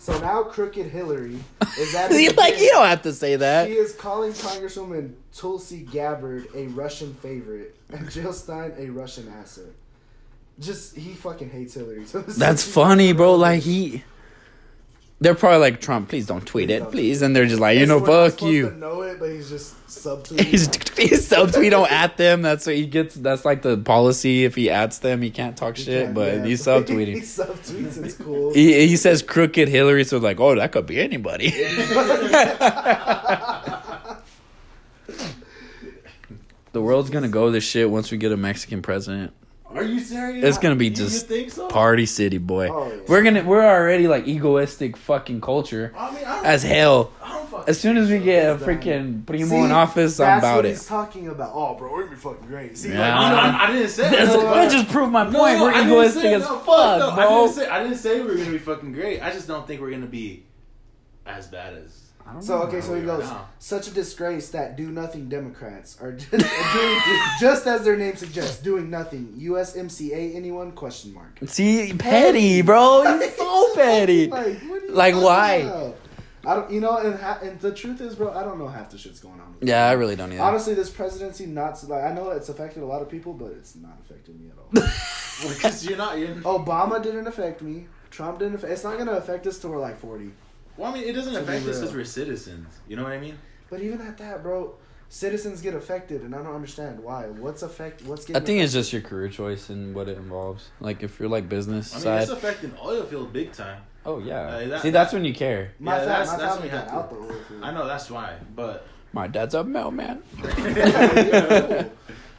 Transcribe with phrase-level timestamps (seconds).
[0.00, 1.38] So now crooked Hillary
[1.78, 3.68] is that like you don't have to say that.
[3.68, 9.66] She is calling Congresswoman Tulsi Gabbard a Russian favorite and Jill Stein a Russian asset.
[10.58, 12.04] Just he fucking hates Hillary.
[12.06, 13.34] So That's funny, bro.
[13.34, 14.02] Like he,
[15.20, 16.08] they're probably like Trump.
[16.08, 16.90] Please don't tweet Please it, don't.
[16.92, 17.22] please.
[17.22, 18.70] And they're just like, you know, fuck you.
[18.70, 20.40] Know it, but he's just subtweeting.
[20.44, 20.64] He's
[20.96, 22.40] he's subtweet don't at them.
[22.42, 23.14] That's what he gets.
[23.16, 24.44] That's like the policy.
[24.44, 26.04] If he at them, he can't talk He shit.
[26.04, 26.44] can't- But yeah.
[26.46, 27.16] he's he subtweeting.
[27.18, 28.02] subtweets.
[28.04, 28.54] It's cool.
[28.54, 31.50] he he says crooked Hillary, so like, oh, that could be anybody.
[36.72, 39.32] the world's gonna go to shit once we get a Mexican president.
[39.74, 40.44] Are you serious?
[40.44, 41.68] It's gonna be just so?
[41.68, 42.68] Party city, boy.
[42.68, 43.00] Oh, yeah.
[43.08, 47.12] We're gonna we're already like egoistic fucking culture I mean, I as hell.
[47.22, 50.38] I don't fuck- As soon as we get a freaking primo See, in office, I'm
[50.38, 50.70] about what it.
[50.70, 51.52] he's talking about.
[51.54, 52.76] Oh, bro, we're gonna be fucking great.
[52.76, 53.16] See, Yeah.
[53.18, 54.26] I, like, I, I didn't say that.
[54.28, 55.34] that just proved my point.
[55.34, 57.46] No, we're egoistic say- as no, fuck, no, I bro.
[57.46, 59.20] didn't say I didn't say we are gonna be fucking great.
[59.20, 60.44] I just don't think we're gonna be
[61.26, 62.09] as bad as.
[62.30, 62.64] I don't So know.
[62.64, 63.24] okay, so he goes.
[63.24, 63.48] now.
[63.58, 67.00] Such a disgrace that do nothing Democrats are just, doing,
[67.40, 69.34] just as their name suggests, doing nothing.
[69.40, 70.72] USMCA anyone?
[70.72, 71.38] Question mark.
[71.46, 73.18] See, petty, bro.
[73.18, 74.28] He's so petty.
[74.28, 75.54] Like, what are you Like, why?
[75.56, 75.96] about?
[76.46, 76.70] I don't.
[76.70, 79.20] You know, and ha- and the truth is, bro, I don't know half the shit's
[79.20, 79.56] going on.
[79.60, 80.42] Yeah, I really don't either.
[80.42, 83.76] Honestly, this presidency not like I know it's affected a lot of people, but it's
[83.76, 84.70] not affected me at all.
[85.48, 86.18] Because you're not.
[86.18, 87.88] You're, Obama didn't affect me.
[88.10, 88.54] Trump didn't.
[88.54, 90.30] Affect, it's not gonna affect us till we're like forty.
[90.80, 91.80] Well, I mean, it doesn't To affect us real.
[91.80, 92.68] because we're citizens.
[92.88, 93.36] You know what I mean?
[93.68, 94.74] But even at that, bro,
[95.08, 97.26] citizens get affected, and I don't understand why.
[97.26, 98.02] What's affect?
[98.02, 98.42] What's getting?
[98.42, 100.70] I think it's just your career choice and what it involves.
[100.80, 102.22] Like if you're like business I mean, side.
[102.22, 103.82] it's affecting oil field big time.
[104.06, 104.40] oh yeah.
[104.46, 105.72] Uh, that- See, that's when you care.
[105.78, 107.62] My, Yeah, fa- that's- my that's family when you got have out the oil field.
[107.64, 110.22] I know that's why, but My dad's a mailman.
[110.42, 110.52] Yeah,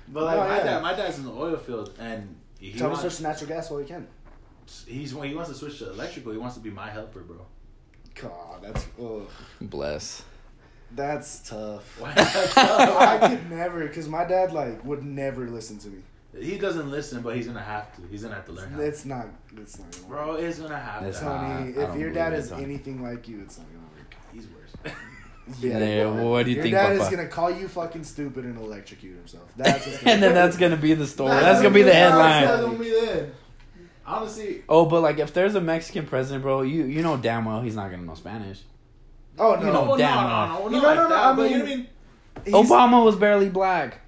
[0.10, 2.94] but like Oh, my dad, my dad's in the oil field, and he Tell me
[2.96, 4.08] wants, switch to natural gas while he can.
[4.88, 6.32] he's he wants to switch to electrical.
[6.32, 7.46] He wants to be my helper, bro.
[8.16, 9.30] God, that's ugh.
[9.62, 10.24] Bless.
[10.94, 12.00] that's tough.
[12.00, 12.14] Why?
[12.18, 16.02] I could never, cause my dad like would never listen to me.
[16.40, 18.02] he doesn't listen, but he's gonna have to.
[18.10, 18.80] He's gonna have to learn how.
[18.82, 19.28] It's not.
[19.58, 20.26] It's not gonna work.
[20.26, 21.26] Bro, it's gonna have It's to.
[21.26, 21.58] not.
[21.58, 22.64] Tony, I if your dad is Tony.
[22.64, 24.16] anything like you, it's not gonna work.
[24.34, 24.94] He's worse.
[25.60, 26.14] Yeah, bro.
[26.14, 28.58] well, what do you your think, Your dad is gonna call you fucking stupid and
[28.58, 29.52] electrocute himself.
[29.58, 31.32] That's and then that's gonna be the story.
[31.32, 32.14] That's gonna be the That's
[32.46, 32.62] headline.
[32.72, 33.32] gonna be then.
[34.12, 37.62] Honestly, Oh, but like if there's a Mexican president, bro, you you know damn well
[37.62, 38.60] he's not gonna know Spanish.
[39.40, 40.48] Oh no, You know no, damn no, well.
[40.48, 41.80] no, no, You not know, like no, no, that, I but you know mean-
[42.36, 42.56] what I mean?
[42.64, 44.01] He's- Obama was barely black.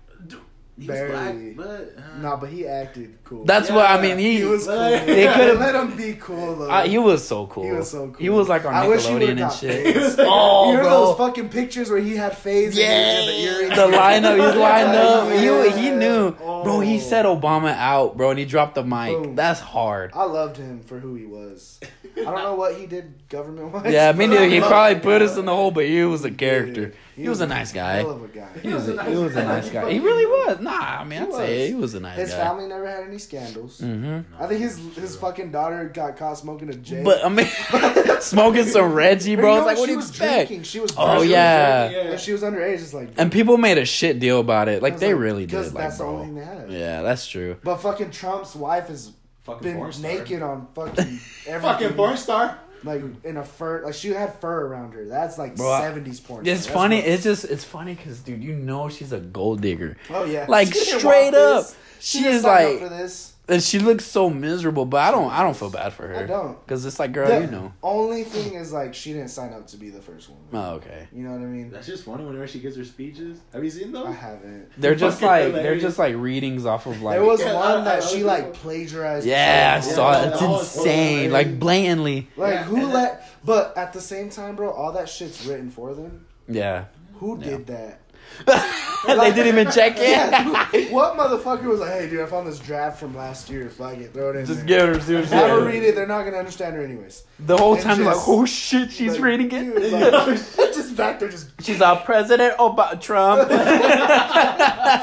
[0.76, 1.54] He's Barely.
[1.54, 3.46] black, but uh, No, but he acted cool.
[3.46, 4.18] That's what I mean.
[4.18, 4.76] He he was cool.
[4.76, 6.68] They could've- let him be cool though.
[6.72, 7.64] uh, he was so cool.
[7.66, 8.16] He was so cool.
[8.18, 10.16] He was like on I wish he Nickelodeon would've and got shit.
[10.20, 10.90] oh, you know bro.
[10.90, 13.76] those fucking pictures where he had phase Yeah, and the earrings.
[13.76, 14.48] the lineup.
[14.48, 15.30] He's lined up.
[15.30, 15.70] Yeah.
[15.76, 16.80] He he knew, bro.
[16.80, 17.00] He Oh.
[17.00, 19.12] set Obama out, bro, and he dropped the mic.
[19.16, 19.36] Boom.
[19.36, 20.10] That's hard.
[20.16, 21.80] I loved him for who he was.
[22.18, 23.94] I don't know what he did government wise.
[23.94, 24.48] Yeah, me neither.
[24.48, 26.94] He probably put us in the hole, but he was a character.
[27.16, 27.98] He was a nice guy.
[27.98, 28.48] Hell of a guy.
[28.62, 29.92] He was a, he was a nice guy.
[29.92, 30.60] He really was.
[30.60, 31.70] Nah, I mean, He I'd say was.
[31.70, 32.36] he was a nice His guy.
[32.38, 33.80] His family never had any scandals.
[33.82, 34.42] Mm-hmm.
[34.42, 37.04] I think his his fucking daughter got caught smoking a J.
[37.04, 37.46] But I mean,
[38.22, 39.54] smoking some Reggie, But bro.
[39.54, 40.48] you It's know like, what do she you was expect?
[40.48, 40.64] Drinking.
[40.64, 40.94] She was.
[40.98, 41.32] Oh drinking.
[41.32, 41.90] yeah.
[41.90, 42.74] And she was underage.
[42.76, 43.10] It's like.
[43.18, 44.82] And people made a shit deal about it.
[44.82, 45.58] Like they like, really did.
[45.74, 46.72] Like, that's the only thing they had.
[46.72, 47.58] Yeah, that's true.
[47.64, 49.12] But fucking Trump's wife has
[49.44, 50.96] fucking been naked on fucking
[51.48, 51.62] everything.
[51.62, 52.60] Fucking porn star.
[52.84, 55.06] Like in a fur, like she had fur around her.
[55.06, 56.46] That's like Bro, I- seventies porn.
[56.46, 56.98] It's That's funny.
[56.98, 59.96] what- It's just it's funny because dude, you know she's a gold digger.
[60.10, 61.76] oh yeah, Like She straight up, this.
[62.00, 63.33] she didn't is like, for this.
[63.48, 64.86] And she looks so miserable.
[64.86, 66.16] But I don't, I don't feel bad for her.
[66.16, 66.60] I don't.
[66.66, 67.74] because it's like, girl, the you know.
[67.84, 70.40] only thing is like she didn't sign up to be the first one.
[70.54, 71.08] Oh, okay.
[71.12, 71.70] You know what I mean?
[71.70, 73.40] That's just funny whenever she gives her speeches.
[73.52, 74.08] Have you seen those?
[74.08, 74.70] I haven't.
[74.78, 77.18] They're just Fucking like they're just like readings off of like.
[77.18, 79.26] There was Yeah, one I- that I- she I- like plagiarized.
[79.28, 79.96] yeah, I songs.
[79.96, 80.28] saw it.
[80.30, 80.98] It's insane.
[81.30, 81.32] hilarious.
[81.34, 82.30] Like blatantly.
[82.38, 83.30] Like Yeah, who let?
[83.46, 86.26] But at the same time, bro, all that shit's written for them.
[86.48, 86.86] Yeah.
[87.16, 87.46] Who Yeah.
[87.46, 88.00] did that?
[89.08, 90.10] they didn't even check it.
[90.10, 93.70] Yeah, what motherfucker was like, "Hey, dude, I found this draft from last year.
[93.70, 95.84] Flag it, throw it in Just there." give her see what she Have her read
[95.84, 95.96] it.
[95.96, 97.24] They're not gonna understand her anyways.
[97.40, 99.94] The whole And time, they're like, oh shit, she's Like, reading dude, it.
[100.14, 100.38] like,
[100.74, 103.50] just back there, just She's our president, oh, Obama, Trump.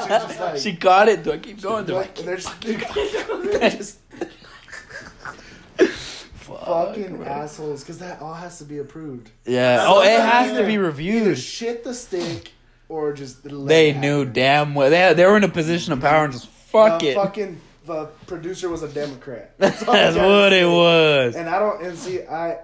[0.07, 1.23] just like- she got it.
[1.23, 1.85] Do I keep going?
[1.85, 3.99] Do I and they're just just
[6.33, 9.31] fucking assholes because that all has to be approved.
[9.45, 9.85] Yeah.
[9.87, 11.37] Oh, it has to be Either reviewed.
[11.37, 12.51] shit the stick
[12.91, 14.33] or just They knew happen.
[14.33, 14.89] damn well.
[14.89, 17.15] They they were in a position of power and just fuck the it.
[17.15, 19.55] Fucking the producer was a Democrat.
[19.57, 21.35] That's all what it was.
[21.35, 22.59] And I don't and see I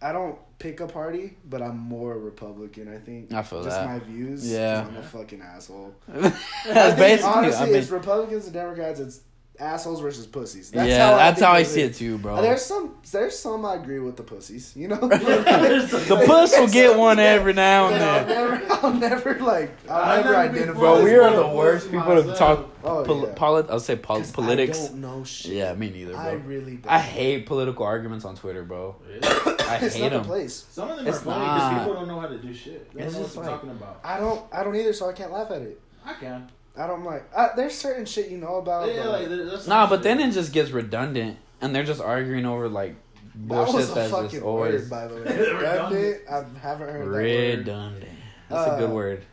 [0.00, 2.92] I don't pick a party, but I'm more Republican.
[2.92, 3.32] I think.
[3.32, 3.86] I feel just that.
[3.86, 4.48] my views.
[4.48, 5.94] Yeah, I'm a fucking asshole.
[6.08, 7.32] That's basically.
[7.32, 9.00] Honestly, I mean, it's Republicans and Democrats.
[9.00, 9.20] It's
[9.58, 10.72] assholes versus pussies.
[10.74, 12.40] yeah, how that's think how I see it too, bro.
[12.42, 14.74] There's some, there's some I agree with the pussies.
[14.76, 18.50] You know, the puss will get one every now and But I'll then.
[18.50, 20.78] never, I'll never like, I'll I've never never identify.
[20.80, 23.34] Bro, as we are the worst people to talk Oh, pol- yeah.
[23.36, 24.86] polit- I'll say pol- politics.
[24.86, 25.52] I don't know shit.
[25.52, 26.20] Yeah, me neither, Bro.
[26.20, 26.38] I bro.
[26.48, 26.92] really don't.
[26.92, 28.96] I hate political arguments on Twitter, bro.
[29.22, 30.66] I it's hate not the place.
[30.70, 32.92] Some of them It's are funny because people don't know how to do shit.
[32.92, 34.00] They It's don't know what they're talking about.
[34.02, 35.80] I don't, I don't either, so I can't laugh at it.
[36.04, 36.50] I can.
[36.76, 37.24] I don't like.
[37.36, 38.88] I, there's certain shit you know about.
[38.88, 40.02] Yeah, but, like, there- Nah, but shit.
[40.04, 42.94] then it just gets redundant, and they're just arguing over like
[43.34, 45.20] that bullshit was a that's fucking just always word, by the way.
[45.22, 45.60] Redundant.
[45.60, 46.20] Redundant.
[46.30, 47.58] I haven't heard that word.
[47.58, 48.18] redundant.
[48.48, 49.24] That's a good Uh, word.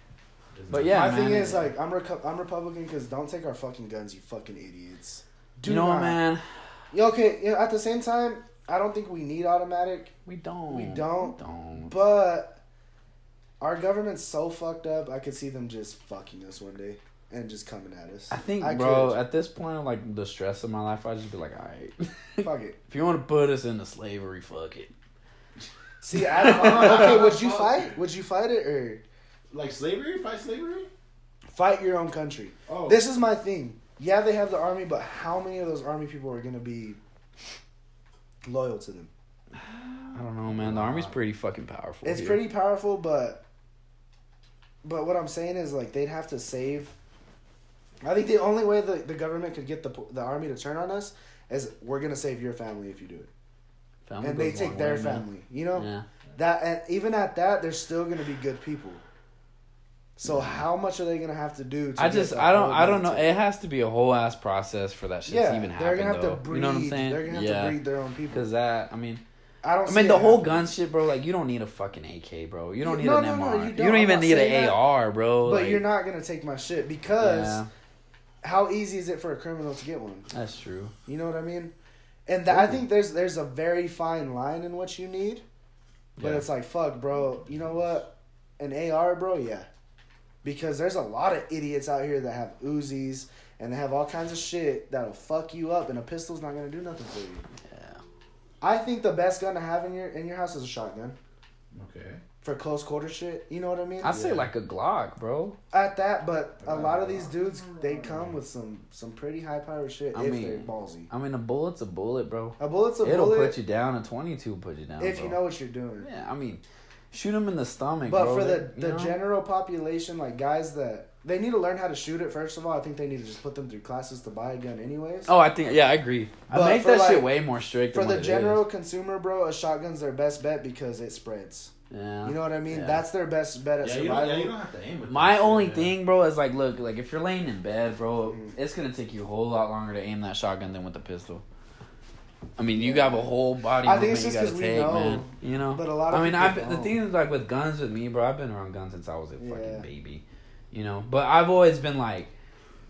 [0.71, 1.15] But yeah, My man.
[1.25, 4.55] thing is like I'm reco- I'm Republican because don't take our fucking guns, you fucking
[4.57, 5.23] idiots.
[5.61, 6.01] Do you know, not.
[6.01, 6.39] man,
[6.93, 7.39] Yeah, okay.
[7.43, 8.37] You know, at the same time,
[8.67, 10.75] I don't think we need automatic, we don't.
[10.75, 11.37] We don't.
[11.39, 11.87] Don't.
[11.89, 12.59] but
[13.61, 15.09] our government's so fucked up.
[15.09, 16.97] I could see them just fucking us one day
[17.31, 18.27] and just coming at us.
[18.31, 19.17] I think, I bro, could.
[19.19, 22.09] at this point like the stress of my life, I just be like, all right,
[22.43, 22.79] Fuck it.
[22.87, 24.91] if you want to put us into slavery, fuck it.
[26.01, 27.21] See, I don't, okay.
[27.23, 27.97] Would you fight?
[27.97, 29.03] Would you fight it or
[29.53, 30.83] like slavery, fight slavery.
[31.51, 32.51] fight your own country?
[32.69, 33.79] Oh, This is my thing.
[33.99, 36.93] Yeah, they have the army, but how many of those army people are gonna be
[38.47, 39.09] loyal to them?
[39.53, 40.75] I don't know, man.
[40.75, 42.07] The army's pretty fucking powerful.
[42.07, 42.27] It's here.
[42.27, 43.43] pretty powerful, but
[44.85, 46.89] but what I'm saying is like they'd have to save.
[48.05, 50.77] I think the only way the, the government could get the the army to turn
[50.77, 51.13] on us
[51.49, 53.29] is we're gonna save your family if you do it,
[54.07, 55.21] Family and they goes a long take their way, man.
[55.23, 55.41] family.
[55.51, 56.01] You know Yeah.
[56.37, 58.91] that, and even at that, they're still gonna be good people.
[60.15, 61.93] So how much are they gonna have to do?
[61.93, 63.13] To I just, I don't, I don't know.
[63.13, 65.77] It has to be a whole ass process for that shit yeah, to even they're
[65.77, 65.97] happen.
[65.99, 66.29] gonna have though.
[66.31, 66.55] to breed.
[66.57, 67.11] You know what I'm saying?
[67.11, 67.61] They're gonna have yeah.
[67.63, 68.33] to breed their own people.
[68.33, 69.17] Because that, I mean,
[69.63, 69.87] I don't.
[69.89, 70.55] I mean, it the whole happening.
[70.55, 71.05] gun shit, bro.
[71.05, 72.73] Like, you don't need a fucking AK, bro.
[72.73, 73.57] You don't need No, an no, no, MR.
[73.59, 73.87] you you don't.
[73.87, 74.73] don't, even need saying an that.
[74.73, 75.51] AR, bro.
[75.51, 77.65] But Like, you're not gonna take my shit because Yeah,
[78.43, 80.23] how easy is it for a criminal to get one?
[80.33, 80.89] that's true.
[81.07, 81.73] You know what I mean?
[82.27, 85.41] And th- I think there's there's a very fine line in what you need,
[86.17, 86.37] but Yeah.
[86.37, 87.45] it's like fuck, bro.
[87.49, 88.17] You know what?
[88.59, 89.63] An AR, bro, yeah,
[90.43, 93.27] because there's a lot of idiots out here that have Uzis
[93.59, 96.53] and they have all kinds of shit that'll fuck you up, and a pistol's not
[96.53, 97.37] gonna do nothing for you.
[97.73, 97.97] Yeah.
[98.61, 101.13] I think the best gun to have in your in your house is a shotgun
[101.89, 102.09] okay.
[102.41, 103.45] For close quarter shit.
[103.49, 104.01] You know what I mean?
[104.03, 105.55] I'd say like a Glock, bro.
[105.73, 109.59] At that, but a lot of these dudes they come with some some pretty high
[109.59, 111.05] powered shit I if mean, they're ballsy.
[111.11, 112.55] I mean, a bullet's a bullet, bro.
[112.59, 113.13] A bullet's a bullet.
[113.13, 113.95] It'll put you down.
[113.95, 115.03] A 22 put you down.
[115.03, 115.25] if bro.
[115.25, 116.05] you know what you're doing.
[116.07, 116.59] Yeah, I mean,
[117.11, 118.19] shoot them in the stomach, bro.
[118.19, 118.35] But bro.
[118.37, 118.97] for the, That- you the know?
[118.97, 122.31] general population, like guys that they need to learn how to shoot it.
[122.31, 124.53] First of all, I think they need to just put them through classes to buy
[124.53, 125.25] a gun, anyways.
[125.27, 126.29] Oh, I think yeah, I agree.
[126.49, 127.93] I But make for, that shit way more strict.
[127.95, 128.71] For than the what general is.
[128.71, 131.71] consumer, bro, a shotgun's their best bet because it spreads.
[131.93, 132.27] Yeah.
[132.27, 132.79] You know what I mean?
[132.79, 132.85] Yeah.
[132.85, 134.29] That's their best bet at Yeah, you don't, survival.
[134.33, 136.53] yeah, you don't have to aim with My that only shit, thing, bro, is like,
[136.53, 138.51] look, like if you're laying in bed, bro, Mhm.
[138.57, 140.99] it's gonna take you a whole lot longer to aim that shotgun than with the
[140.99, 141.41] pistol.
[142.57, 144.61] I mean, you got a whole body I think it's you just gotta 'cause we
[144.63, 144.93] take, know.
[144.93, 145.23] man.
[145.41, 147.47] You know, But a lot of I mean, I've been, the thing is like with
[147.47, 148.23] guns with me, bro.
[148.23, 149.49] I've been around guns since I was a Yeah.
[149.55, 150.23] fucking baby.
[150.71, 152.27] You know, but I've always been like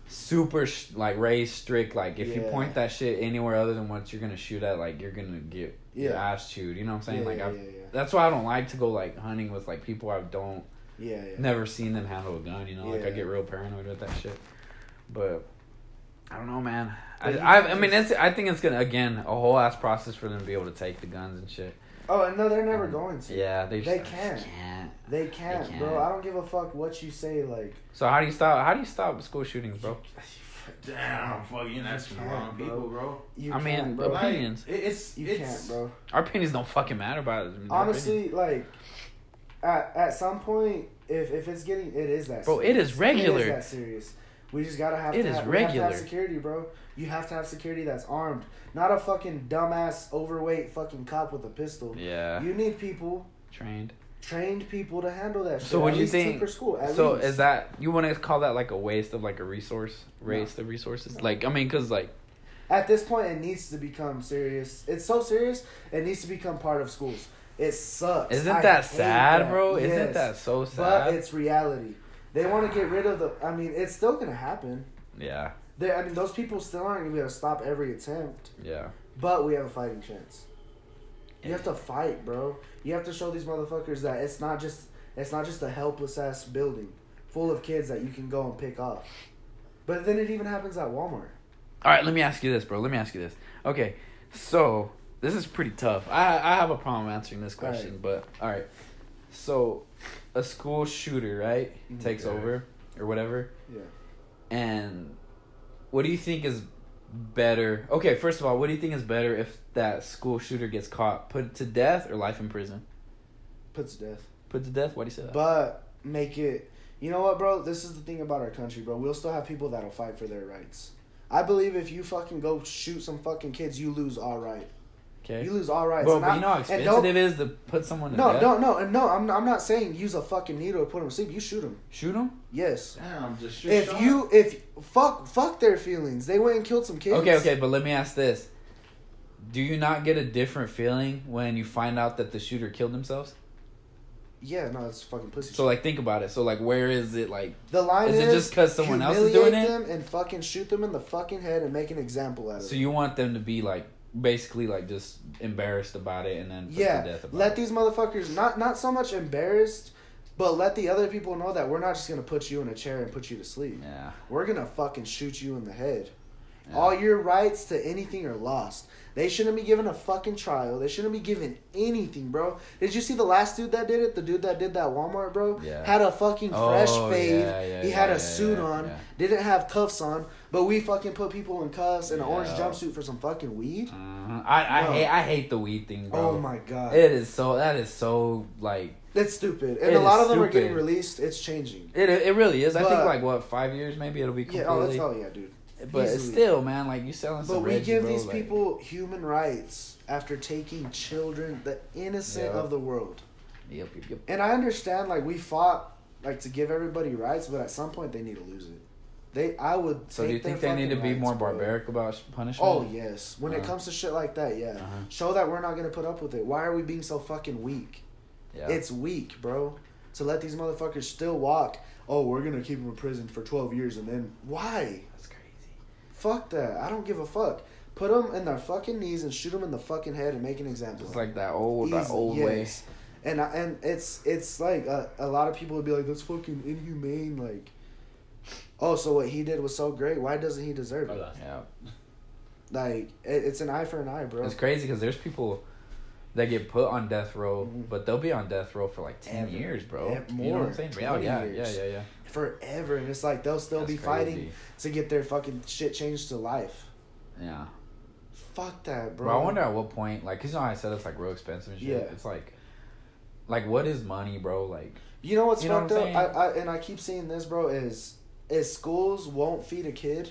[0.06, 1.94] super sh- like raised strict.
[1.96, 5.00] Like if you point that shit anywhere other than what you're gonna shoot at, like
[5.00, 6.76] you're gonna get your ass chewed.
[6.76, 7.20] You know what I'm saying?
[7.20, 7.79] Yeah, like yeah, I've, yeah, yeah.
[7.92, 10.64] That's why I don't like to go like hunting with like people I don't
[10.98, 11.22] Yeah, yeah.
[11.38, 12.66] never seen them handle a gun.
[12.66, 14.38] You know, like I get real paranoid with that shit.
[15.12, 15.44] But
[16.30, 16.94] I don't know, man.
[17.20, 18.12] I, I, I mean, it's.
[18.12, 20.70] I think it's gonna again a whole ass process for them to be able to
[20.70, 21.74] take the guns and shit.
[22.08, 23.34] Oh, and no, they're never um, going to.
[23.34, 23.80] Yeah, they.
[23.80, 24.42] They can't.
[24.42, 24.90] can't.
[25.08, 25.88] They can't, They bro.
[25.90, 26.00] can't.
[26.00, 27.44] I don't give a fuck what you say.
[27.44, 28.64] Like, So how do you stop?
[28.64, 29.98] How do you stop school shootings, bro?
[30.86, 33.22] Damn, fuck, you're asking the wrong people, bro.
[33.36, 34.14] you I mean, can't, bro, bro.
[34.14, 34.64] Like, Opinions.
[34.68, 35.90] it- it's You it's, can't, bro.
[36.12, 37.50] Our opinions don't fucking matter about it.
[37.54, 38.66] I mean, Honestly, like,
[39.62, 42.44] at at some point, if if it's getting, it is that.
[42.44, 42.88] Bro, it serious.
[42.90, 43.38] is regular.
[43.40, 44.14] It is that serious.
[44.52, 45.14] We just gotta have.
[45.14, 45.96] It to is have, we have to have regular.
[45.96, 46.66] security, bro.
[46.96, 51.44] You have to have security that's armed, not a fucking dumbass, overweight fucking cop with
[51.44, 51.94] a pistol.
[51.96, 53.92] Yeah, You need people, trained.
[54.20, 55.60] Trained people to handle that.
[55.60, 55.70] Shit.
[55.70, 56.78] So what do you think- school.
[56.94, 57.24] So least.
[57.24, 60.58] is that you want to call that like a waste of like a resource, waste
[60.58, 61.20] of resources?
[61.20, 62.10] Like I mean, cause like
[62.68, 64.84] At this point, it needs to become serious.
[64.86, 65.64] It's so serious.
[65.90, 67.26] It needs to become part of schools.
[67.58, 68.34] It sucks.
[68.34, 69.50] isn't I that sad, that.
[69.50, 69.76] bro?
[69.76, 69.90] Yes.
[69.92, 71.06] Isn't that so sad?
[71.06, 71.94] But it's reality.
[72.32, 73.32] They want to get rid of the.
[73.44, 74.84] I mean, it's still gonna happen.
[75.18, 78.50] yeah, They, I mean, those people still aren't gonna be able to stop every attempt.
[78.62, 78.88] yeah.
[79.20, 80.46] But we have a fighting chance.
[81.44, 82.56] You have to fight, bro.
[82.82, 84.82] You have to show these motherfuckers that it's not just
[85.16, 86.92] it's not just a helpless ass building
[87.28, 89.06] full of kids that you can go and pick off.
[89.86, 91.28] But then it even happens at Walmart.
[91.82, 92.80] All right, let me ask you this, bro.
[92.80, 93.34] Let me ask you this.
[93.64, 93.94] Okay,
[94.32, 96.08] so this is pretty tough.
[96.10, 98.66] I I have a problem answering this question, but all right.
[99.32, 99.84] So,
[100.34, 101.98] a school shooter, right, mm-hmm.
[102.02, 102.36] takes Okay.
[102.36, 102.64] over
[102.98, 103.80] or whatever, Yeah.
[104.50, 105.16] and
[105.92, 106.62] what do you think is
[107.12, 107.86] better?
[107.90, 110.88] Okay, first of all, what do you think is better if that school shooter gets
[110.88, 112.86] caught, put to death or life in prison?
[113.72, 114.26] Put to death.
[114.48, 114.96] Put to death.
[114.96, 115.32] Why do you say that?
[115.32, 116.70] But make it.
[117.00, 117.62] You know what, bro?
[117.62, 118.96] This is the thing about our country, bro.
[118.96, 120.90] We'll still have people that'll fight for their rights.
[121.30, 124.68] I believe if you fucking go shoot some fucking kids, you lose all right.
[125.24, 125.44] Okay.
[125.44, 126.04] You lose all rights.
[126.04, 128.32] Bro, And but I- you know how expensive it is to put someone to No,
[128.32, 128.42] death.
[128.42, 129.08] no, no, and no.
[129.08, 131.30] I'm I'm not saying use a fucking needle to put them to sleep.
[131.32, 131.76] You shoot them.
[131.90, 132.30] Shoot them.
[132.52, 132.96] Yes.
[133.00, 137.16] Damn, just If you if fuck fuck their feelings, they went and killed some kids.
[137.16, 138.48] Okay, okay, but let me ask this:
[139.52, 142.92] Do you not get a different feeling when you find out that the shooter killed
[142.92, 143.34] themselves?
[144.42, 145.52] Yeah, no, it's fucking pussy.
[145.54, 146.30] So like, think about it.
[146.30, 147.28] So like, where is it?
[147.28, 149.68] Like, the line is is, it just 'cause someone else is humiliate doing it?
[149.68, 152.62] them and fucking shoot them in the fucking head and make an example out of
[152.62, 152.64] it.
[152.64, 153.86] so you want them to be like,
[154.18, 157.56] basically like just embarrassed about it and then yeah, to death about let it.
[157.56, 159.92] these motherfuckers not not so much embarrassed,
[160.36, 162.74] but let the other people know that we're not just gonna put you in a
[162.74, 163.78] chair and put you to sleep.
[163.82, 164.10] Yeah.
[164.28, 166.10] We're gonna fucking shoot you in the head.
[166.68, 166.76] Yeah.
[166.76, 168.86] All your rights to anything are lost.
[169.16, 170.78] They shouldn't be given a fucking trial.
[170.78, 172.58] They shouldn't be given anything, bro.
[172.78, 174.14] Did you see the last dude that did it?
[174.14, 175.60] The dude that did that Walmart, bro?
[175.64, 175.84] Yeah.
[175.84, 177.40] Had a fucking fresh Oh, fade.
[177.40, 178.88] yeah, he had a suit on.
[179.18, 180.26] Didn't have cuffs on.
[180.52, 183.88] But we fucking put people in cuffs and an orange jumpsuit for some fucking weed.
[183.88, 184.44] Mhm.
[184.46, 184.92] I I No.
[184.92, 186.30] hate I hate the weed thing, bro.
[186.30, 186.94] Oh my god.
[186.94, 189.78] It is so that is so like It's stupid.
[189.78, 191.20] And It a lot of them are getting released.
[191.20, 191.90] It's changing.
[191.94, 192.08] it.
[192.08, 192.74] It really is.
[192.76, 194.66] I think like what five years maybe it'll be completely.
[194.66, 195.52] Yeah, oh, that's yeah, dude.
[195.92, 196.32] but it's easily.
[196.32, 197.56] still, man, like you selling some.
[197.56, 202.52] But we Reggie, give bro, these like- people human rights after taking children, the innocent
[202.52, 202.60] Yeah.
[202.60, 203.20] of the world.
[203.70, 204.18] Yep, yep, yep.
[204.28, 208.12] And I understand, like we fought, like to give everybody rights, but at some point
[208.12, 208.80] they need to lose it.
[209.32, 210.10] They, I would.
[210.12, 211.48] So do you think they need to be more bro.
[211.52, 212.68] barbaric about punishment?
[212.68, 213.66] Oh yes, when it Uh-huh.
[213.68, 214.70] comes to shit like that, yeah.
[214.76, 214.86] Uh-huh.
[215.08, 216.44] Show that we're not gonna put up with it.
[216.44, 218.02] Why are we being so fucking weak?
[218.56, 218.68] yeah.
[218.68, 219.76] It's weak, bro.
[220.14, 221.78] To let these motherfuckers still walk.
[222.08, 225.02] Oh, we're gonna keep them in prison for twelve years, and then why?
[225.12, 225.70] That's crazy.
[226.12, 226.78] Fuck that.
[226.78, 227.62] I don't give a fuck.
[227.94, 230.58] Put them in their fucking knees and shoot them in the fucking head and make
[230.58, 231.06] an example.
[231.06, 232.82] It's like that old, that old yes.
[233.24, 236.22] And I, and it's it's like a, a lot of people would be like that's
[236.22, 237.36] fucking inhumane.
[237.36, 237.70] Like,
[238.80, 240.20] oh, so what he did was so great.
[240.20, 241.22] Why doesn't he deserve it?
[241.40, 241.60] Yeah.
[242.72, 244.44] Like, it, it's an eye for an eye, bro.
[244.44, 245.64] It's crazy because there's people
[246.36, 247.88] that get put on death row, Mhm.
[247.88, 249.50] but they'll be on death row for like ten Ever.
[249.50, 250.14] years, bro.
[250.14, 250.66] Ev- you know what more.
[250.68, 250.92] I'm saying?
[251.00, 252.02] Yeah, yeah, yeah, yeah, yeah.
[252.24, 256.28] Forever, and it's like they'll still That's be fighting to get their fucking shit changed
[256.28, 256.84] to life.
[257.42, 257.66] Yeah.
[258.54, 259.26] Fuck that, bro.
[259.26, 261.32] Bro, I wonder at what point, like, cause you know I said it's like real
[261.32, 261.88] expensive and shit.
[261.90, 261.96] Yeah.
[262.12, 262.52] It's like,
[263.48, 264.66] like, what is money, bro?
[264.66, 266.34] Like, You know what's You know fucked what up?
[266.34, 266.44] I'm I.
[266.44, 267.68] I and I keep seeing this, bro.
[267.68, 268.14] Is
[268.50, 270.30] is schools won't feed a kid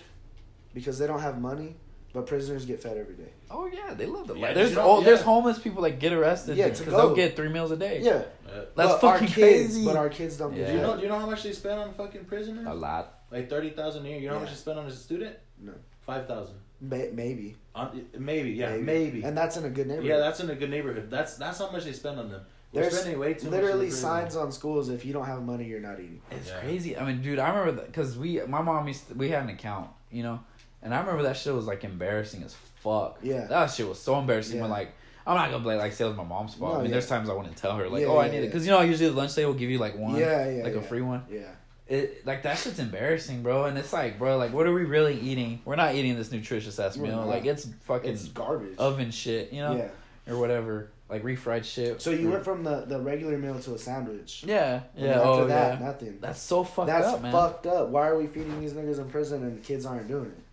[0.73, 1.75] because they don't have money,
[2.13, 3.31] but prisoners get fed every day.
[3.51, 4.55] oh yeah, they love the Yeah, life.
[4.55, 7.15] There's you know- oh, there's homeless people that get arrested Yeah, because they'll go.
[7.15, 8.01] get three meals a day.
[8.01, 8.11] Yeah,
[8.47, 9.85] Uh, That's but our fucking kids, crazy.
[9.85, 10.59] but our kids don't Yeah.
[10.65, 10.95] get do you know?
[10.97, 12.65] Do you know how much they spend on fucking prisoners?
[12.67, 13.19] A lot.
[13.31, 14.19] Like thirty thousand a year.
[14.19, 14.55] You know how much Yeah.
[14.55, 15.35] they spend on a student?
[15.59, 15.73] No.
[16.01, 16.55] Five thousand.
[16.81, 19.21] May- maybe, On maybe, yeah, maybe.
[19.23, 20.09] and that's in a good neighborhood.
[20.09, 21.09] Yeah, that's in a good neighborhood.
[21.11, 22.41] That's that's how much they spend on them.
[22.71, 23.95] We're There's spending way too literally much.
[23.95, 26.21] signs on schools if you don't have money, you're not eating.
[26.29, 26.59] It's Yeah.
[26.59, 26.97] crazy.
[26.97, 29.49] I mean, dude, I remember that because we, my mom used, to, we had an
[29.49, 30.39] account, you know,
[30.83, 33.17] and I remember that shit was like embarrassing as fuck.
[33.23, 33.45] Yeah.
[33.47, 34.57] that shit was so embarrassing.
[34.57, 34.61] Yeah.
[34.63, 34.93] When like,
[35.25, 36.73] I'm not gonna blame like say it was my mom's fault.
[36.73, 36.93] No, I mean, yeah.
[36.93, 38.71] there's times I wouldn't tell her like, Yeah, oh, I yeah, need it because you
[38.71, 40.79] know usually the lunch day will give you like one, Yeah, yeah, like yeah.
[40.79, 41.23] a free one.
[41.29, 41.41] Yeah,
[41.87, 43.65] It like that shit's embarrassing, bro.
[43.65, 45.61] And it's like, bro, like what are we really eating?
[45.65, 47.25] We're not eating this nutritious ass meal.
[47.25, 48.77] Like it's fucking it's garbage.
[48.77, 50.33] oven shit, you know, Yeah.
[50.33, 52.01] or whatever, like refried shit.
[52.01, 52.31] So you mm.
[52.33, 54.43] went from the, the regular meal to a sandwich.
[54.45, 55.85] yeah, yeah, After oh that, yeah.
[55.85, 56.19] nothing.
[56.21, 57.31] That's so fucked That's up, man.
[57.31, 57.89] fucked up.
[57.89, 60.43] Why are we feeding these niggas in prison and the kids aren't doing it?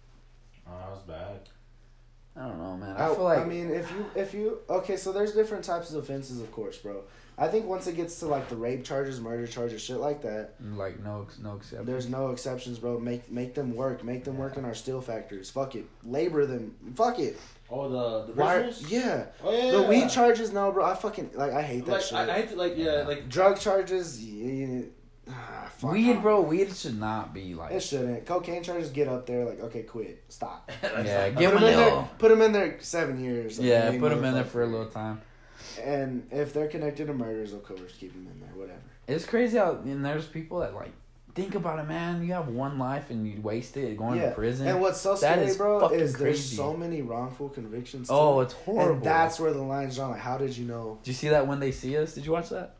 [0.67, 1.41] Oh, that was bad.
[2.37, 2.97] I don't know, man.
[2.97, 5.91] I, I feel like I mean, if you if you okay, so there's different types
[5.91, 7.03] of offenses, of course, bro.
[7.39, 10.55] I think once it gets to like the rape charges, murder charges, shit like that,
[10.75, 11.85] like no, no exception.
[11.85, 12.99] there's no exceptions, bro.
[12.99, 14.03] Make make them work.
[14.03, 15.51] Make them work in our steel factories.
[15.51, 15.85] Fuck it.
[16.03, 16.75] Labor them.
[16.95, 17.39] Fuck it.
[17.69, 18.73] Oh, the the Why?
[18.89, 19.27] Yeah.
[19.45, 19.71] Oh yeah.
[19.73, 19.89] The yeah.
[19.89, 20.85] weed charges, no, bro.
[20.85, 21.53] I fucking like.
[21.53, 22.15] I hate that Like shit.
[22.15, 24.83] I, I hate to, like yeah like Drug charges, yeah,
[25.29, 26.41] ah, weed, bro.
[26.41, 27.73] Weed should not be like.
[27.73, 28.25] It shouldn't.
[28.25, 29.45] Cocaine charges get up there.
[29.45, 30.71] Like, okay, quit, stop.
[30.83, 32.09] Yeah, Put give them them in a there.
[32.19, 33.59] Put them in there seven years.
[33.59, 35.21] like, Yeah, put them in there for a little time.
[35.79, 38.51] And if they're connected to murders, of course, keep them in there.
[38.55, 38.81] Whatever.
[39.09, 40.93] It's crazy how and there's people that like
[41.37, 42.25] think about it, man.
[42.25, 44.31] You have one life and you waste it going yeah.
[44.31, 44.67] to prison.
[44.67, 46.57] And what's so scary, is bro, is there's crazy.
[46.57, 48.09] so many wrongful convictions.
[48.11, 48.95] oh, it's horrible.
[48.95, 50.11] And that's where the line's drawn.
[50.11, 50.99] Like, how did you know?
[51.03, 52.15] Did you see that when they see us?
[52.15, 52.76] Did you watch that?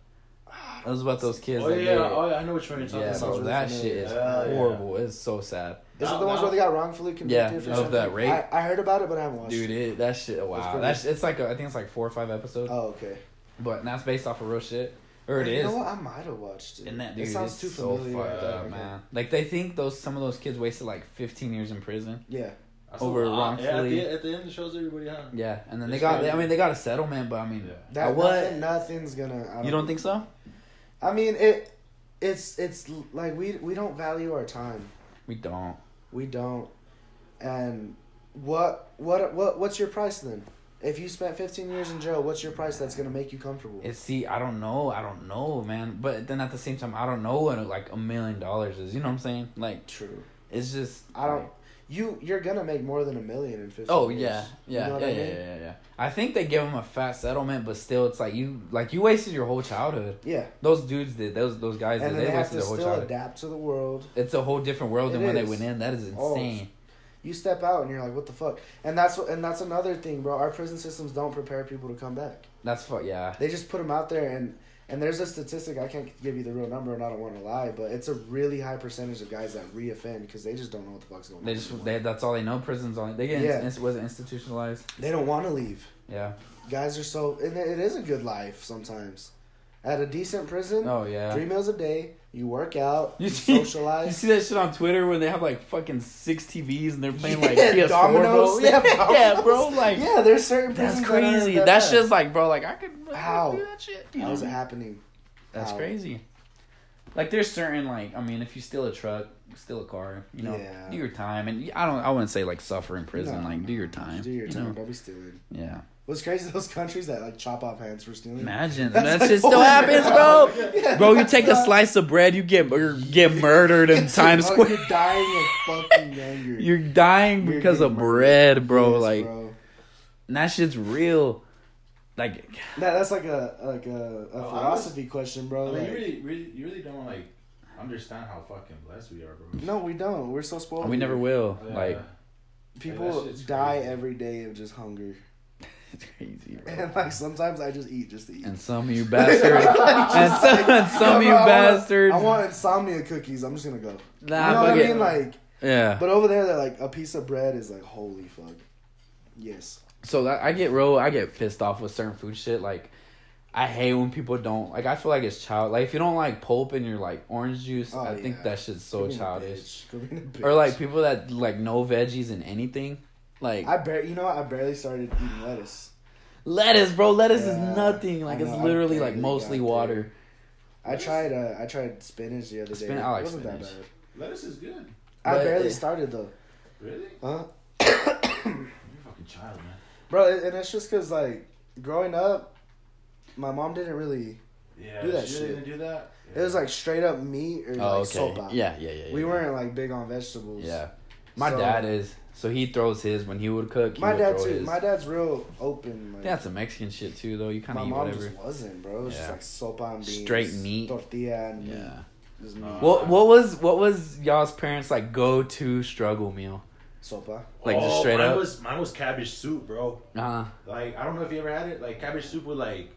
[0.87, 1.65] It was about those kids.
[1.65, 3.33] Oh that yeah, get oh yeah, I know which one you're talking yeah, sounds bro,
[3.39, 3.45] about.
[3.47, 3.89] that familiar.
[3.95, 4.55] shit is Yeah, yeah.
[4.55, 4.97] horrible.
[4.99, 7.81] It's so sad, Is it Now- the ones where they got wrongfully convicted Yeah, for
[7.83, 8.31] of that rape.
[8.31, 9.71] I, I heard about it, but I haven't watched dude.
[9.71, 9.77] it.
[9.89, 10.47] It, that shit.
[10.47, 12.89] Wow, pretty- that's it's like a, I think it's like four or five episodes, Oh,
[12.97, 13.17] okay.
[13.61, 14.95] but that's based off of real shit,
[15.27, 15.65] or it you is.
[15.65, 15.89] know what?
[15.89, 16.87] I might have watched it.
[16.89, 18.25] And that it dude sounds is too so familiar.
[18.29, 18.71] fucked Yeah, up, okay.
[18.71, 19.03] man.
[19.13, 22.25] Like they think those some of those kids wasted like 15 years in prison.
[22.29, 22.51] Yeah.
[22.89, 23.61] That's a over lot.
[23.61, 23.99] Yeah, at, wrongfully.
[24.01, 25.17] the, at the end, it shows everybody, huh?
[25.35, 26.21] Yeah, and then they got.
[26.21, 26.31] crazy.
[26.31, 27.73] I mean, they got a settlement, but I mean, Yeah.
[27.93, 28.33] That, what?
[28.45, 29.45] Nothing, nothing's gonna.
[29.45, 30.25] I you don't think so?
[31.07, 31.73] I mean it.
[32.21, 34.89] It's it's like we we don't value our time.
[35.27, 35.77] We don't.
[36.13, 36.69] We don't.
[37.41, 37.95] And
[38.33, 40.45] what what what what's your price then?
[40.83, 43.81] If you spent 15 years in jail, what's your price that's gonna make you comfortable?
[43.83, 45.99] It's see, I don't know, I don't know, man.
[46.01, 48.95] But then at the same time, I don't know what like a million dollars is.
[48.95, 49.49] You know what I'm saying?
[49.57, 50.23] Like, True.
[50.51, 51.05] it's just.
[51.15, 51.49] I don't.
[51.89, 54.21] You you're gonna make more than a million in 15 Oh years.
[54.23, 55.27] yeah, yeah, You know yeah, I yeah, mean?
[55.37, 55.73] yeah, yeah.
[55.97, 59.03] I think they give them a fat settlement, but still, it's like you, like you
[59.03, 60.19] wasted your whole childhood.
[60.25, 60.47] Yeah.
[60.63, 61.35] Those dudes did.
[61.37, 62.23] Those those guys And did.
[62.23, 63.11] They they have wasted to their whole still childhood.
[63.11, 64.05] adapt to the world.
[64.17, 65.79] It's a whole different world than It when they went in.
[65.79, 66.69] That is Oh, insane.
[67.23, 68.61] You step out and you're like, what the fuck?
[68.85, 70.37] And that's what and that's another thing, bro.
[70.37, 72.47] Our prison systems don't prepare people to come back.
[72.65, 73.35] That's fu- yeah.
[73.39, 74.57] They just put them out there and
[74.89, 77.35] and there's a statistic I can't give you the real number and I don't want
[77.37, 80.71] to lie, but it's a really high percentage of guys that reoffend because they just
[80.73, 81.57] don't know what the fuck's going They on.
[81.57, 82.59] They just they, that's all they know.
[82.61, 83.63] Prisons only they get Yeah.
[83.81, 84.85] was it institutionalized.
[85.01, 85.87] they don't want to leave.
[86.09, 86.33] Yeah.
[86.71, 89.33] Guys are so and it is a good life sometimes.
[89.85, 91.33] At a decent prison, Oh yeah.
[91.33, 93.65] three meals a day, you work out, You you, see- You
[94.13, 97.41] see that shit on Twitter when they have like fucking six TVs and they're playing
[97.41, 98.61] like Yeah, PS4, dominoes.
[98.61, 98.71] bro.
[98.71, 99.69] Yeah, yeah, bro.
[99.69, 101.55] Like yeah, there's certain that's prisons that aren't crazy.
[101.57, 102.49] that That's just like, bro.
[102.49, 103.53] Like I could How?
[103.53, 104.07] do that shit.
[104.13, 104.49] You How is know?
[104.49, 105.01] it happening?
[105.53, 105.79] That's How?
[105.79, 106.21] crazy.
[107.15, 110.43] Like there's certain like I mean if you steal a truck, steal a car, you
[110.43, 110.91] know, Yeah.
[110.91, 113.65] do your time and I don't I wouldn't say like suffer in prison, No, like
[113.65, 114.21] do your time.
[114.21, 114.65] Do your you time.
[114.65, 114.73] know?
[114.73, 115.41] Don't be stealing.
[115.51, 115.81] Yeah.
[116.07, 116.49] What's crazy?
[116.51, 118.39] Those countries that like chop off hands for stealing.
[118.41, 120.15] Imagine That's that like shit still over happens, there.
[120.15, 120.71] bro.
[120.75, 124.07] Yeah, Bro, you that's take a slice of bread, you get or get murdered in
[124.09, 124.69] Times Square.
[124.69, 126.51] You're dying of fucking anger.
[126.61, 127.99] You're dying You're because of murdered.
[128.59, 128.93] bread, bro.
[128.95, 129.55] Yes, like bro.
[130.29, 131.43] and that shit's real.
[132.17, 132.45] Like
[132.79, 135.73] That, that's like a like a, a Oh, I philosophy question, I bro.
[135.73, 137.27] mean, like- you really, really, you really don't like
[137.81, 139.61] understand how fucking blessed we are, bro.
[139.65, 140.31] no, we don't.
[140.33, 140.89] We're so spoiled.
[140.89, 141.59] we never will.
[141.69, 141.75] Yeah.
[141.75, 142.01] Like
[142.79, 143.89] People that die crazy.
[143.89, 145.17] every day of just hunger,
[145.93, 146.73] it's crazy, bro.
[146.73, 148.45] and like sometimes I just eat just to eat.
[148.45, 152.15] And some of you bastards, and some, and some of you Bro, I want- bastards,
[152.15, 153.43] I want insomnia cookies.
[153.43, 153.97] I'm just gonna go.
[154.23, 154.89] nah, you know what I fuck it.
[154.89, 154.99] mean?
[154.99, 155.97] Like, yeah.
[155.99, 158.55] but over there, they're like a piece of bread is like holy fuck.
[159.39, 159.81] Yes.
[160.03, 162.61] So that, I get real, I get pissed off with certain food shit.
[162.61, 162.91] Like,
[163.53, 164.87] I hate when people don't like.
[164.87, 165.73] I feel like it's child.
[165.73, 168.59] Like, if you don't like pulp in your like orange juice, Oh, I think that
[168.59, 169.61] shit's so Go being a childish.
[169.61, 169.91] bitch.
[169.93, 172.99] Go being a Or like people that like no veggies in anything.
[173.41, 174.27] Like I bar- you know?
[174.27, 175.91] I barely started eating lettuce.
[176.45, 177.11] lettuce, bro.
[177.11, 178.25] Lettuce Yeah, is nothing.
[178.25, 180.13] Like I it's literally like mostly got water.
[180.85, 182.87] I tried uh, I tried spinach the other day.
[182.87, 183.71] Spin- I like it wasn't that bad.
[184.17, 184.87] Lettuce is good.
[185.25, 186.29] I But barely it- started though.
[186.81, 187.07] Really?
[187.23, 187.45] Huh?
[187.81, 187.95] You're a
[188.45, 189.75] fucking child, man.
[190.09, 191.47] Bro, and it's just cause like
[191.83, 192.55] growing up,
[193.37, 194.39] my mom didn't really.
[194.81, 195.03] Yeah.
[195.03, 195.49] Do that she shit.
[195.49, 196.13] Didn't do that.
[196.35, 198.19] It was like straight up meat or Oh, like okay.
[198.19, 198.53] sopa.
[198.53, 199.05] Yeah, yeah, yeah.
[199.07, 199.27] yeah We yeah.
[199.27, 200.65] weren't like big on vegetables.
[200.65, 200.89] Yeah.
[201.35, 202.15] My So- dad is.
[202.39, 203.97] So he throws his when he would cook.
[203.97, 204.51] He My would dad throw too.
[204.51, 204.67] His.
[204.67, 206.13] My dad's real open.
[206.13, 207.49] Like, That's some Mexican shit too, though.
[207.49, 208.25] You kind of eat mom whatever.
[208.29, 208.99] just wasn't, bro.
[209.01, 209.21] It was Yeah.
[209.39, 210.89] just like sopa and beans, Straight meat.
[210.89, 211.73] tortilla and meat.
[211.75, 211.99] Yeah.
[212.41, 212.63] Meat.
[212.63, 216.63] Uh, What What was What was y'all's parents like go to struggle meal?
[217.03, 217.41] sopa.
[217.65, 218.37] Like just Oh, straight mine up.
[218.37, 220.03] Was, mine was cabbage soup, bro.
[220.15, 220.45] Uh huh.
[220.67, 221.81] Like I don't know if you ever had it.
[221.81, 222.96] Like cabbage soup with like pe-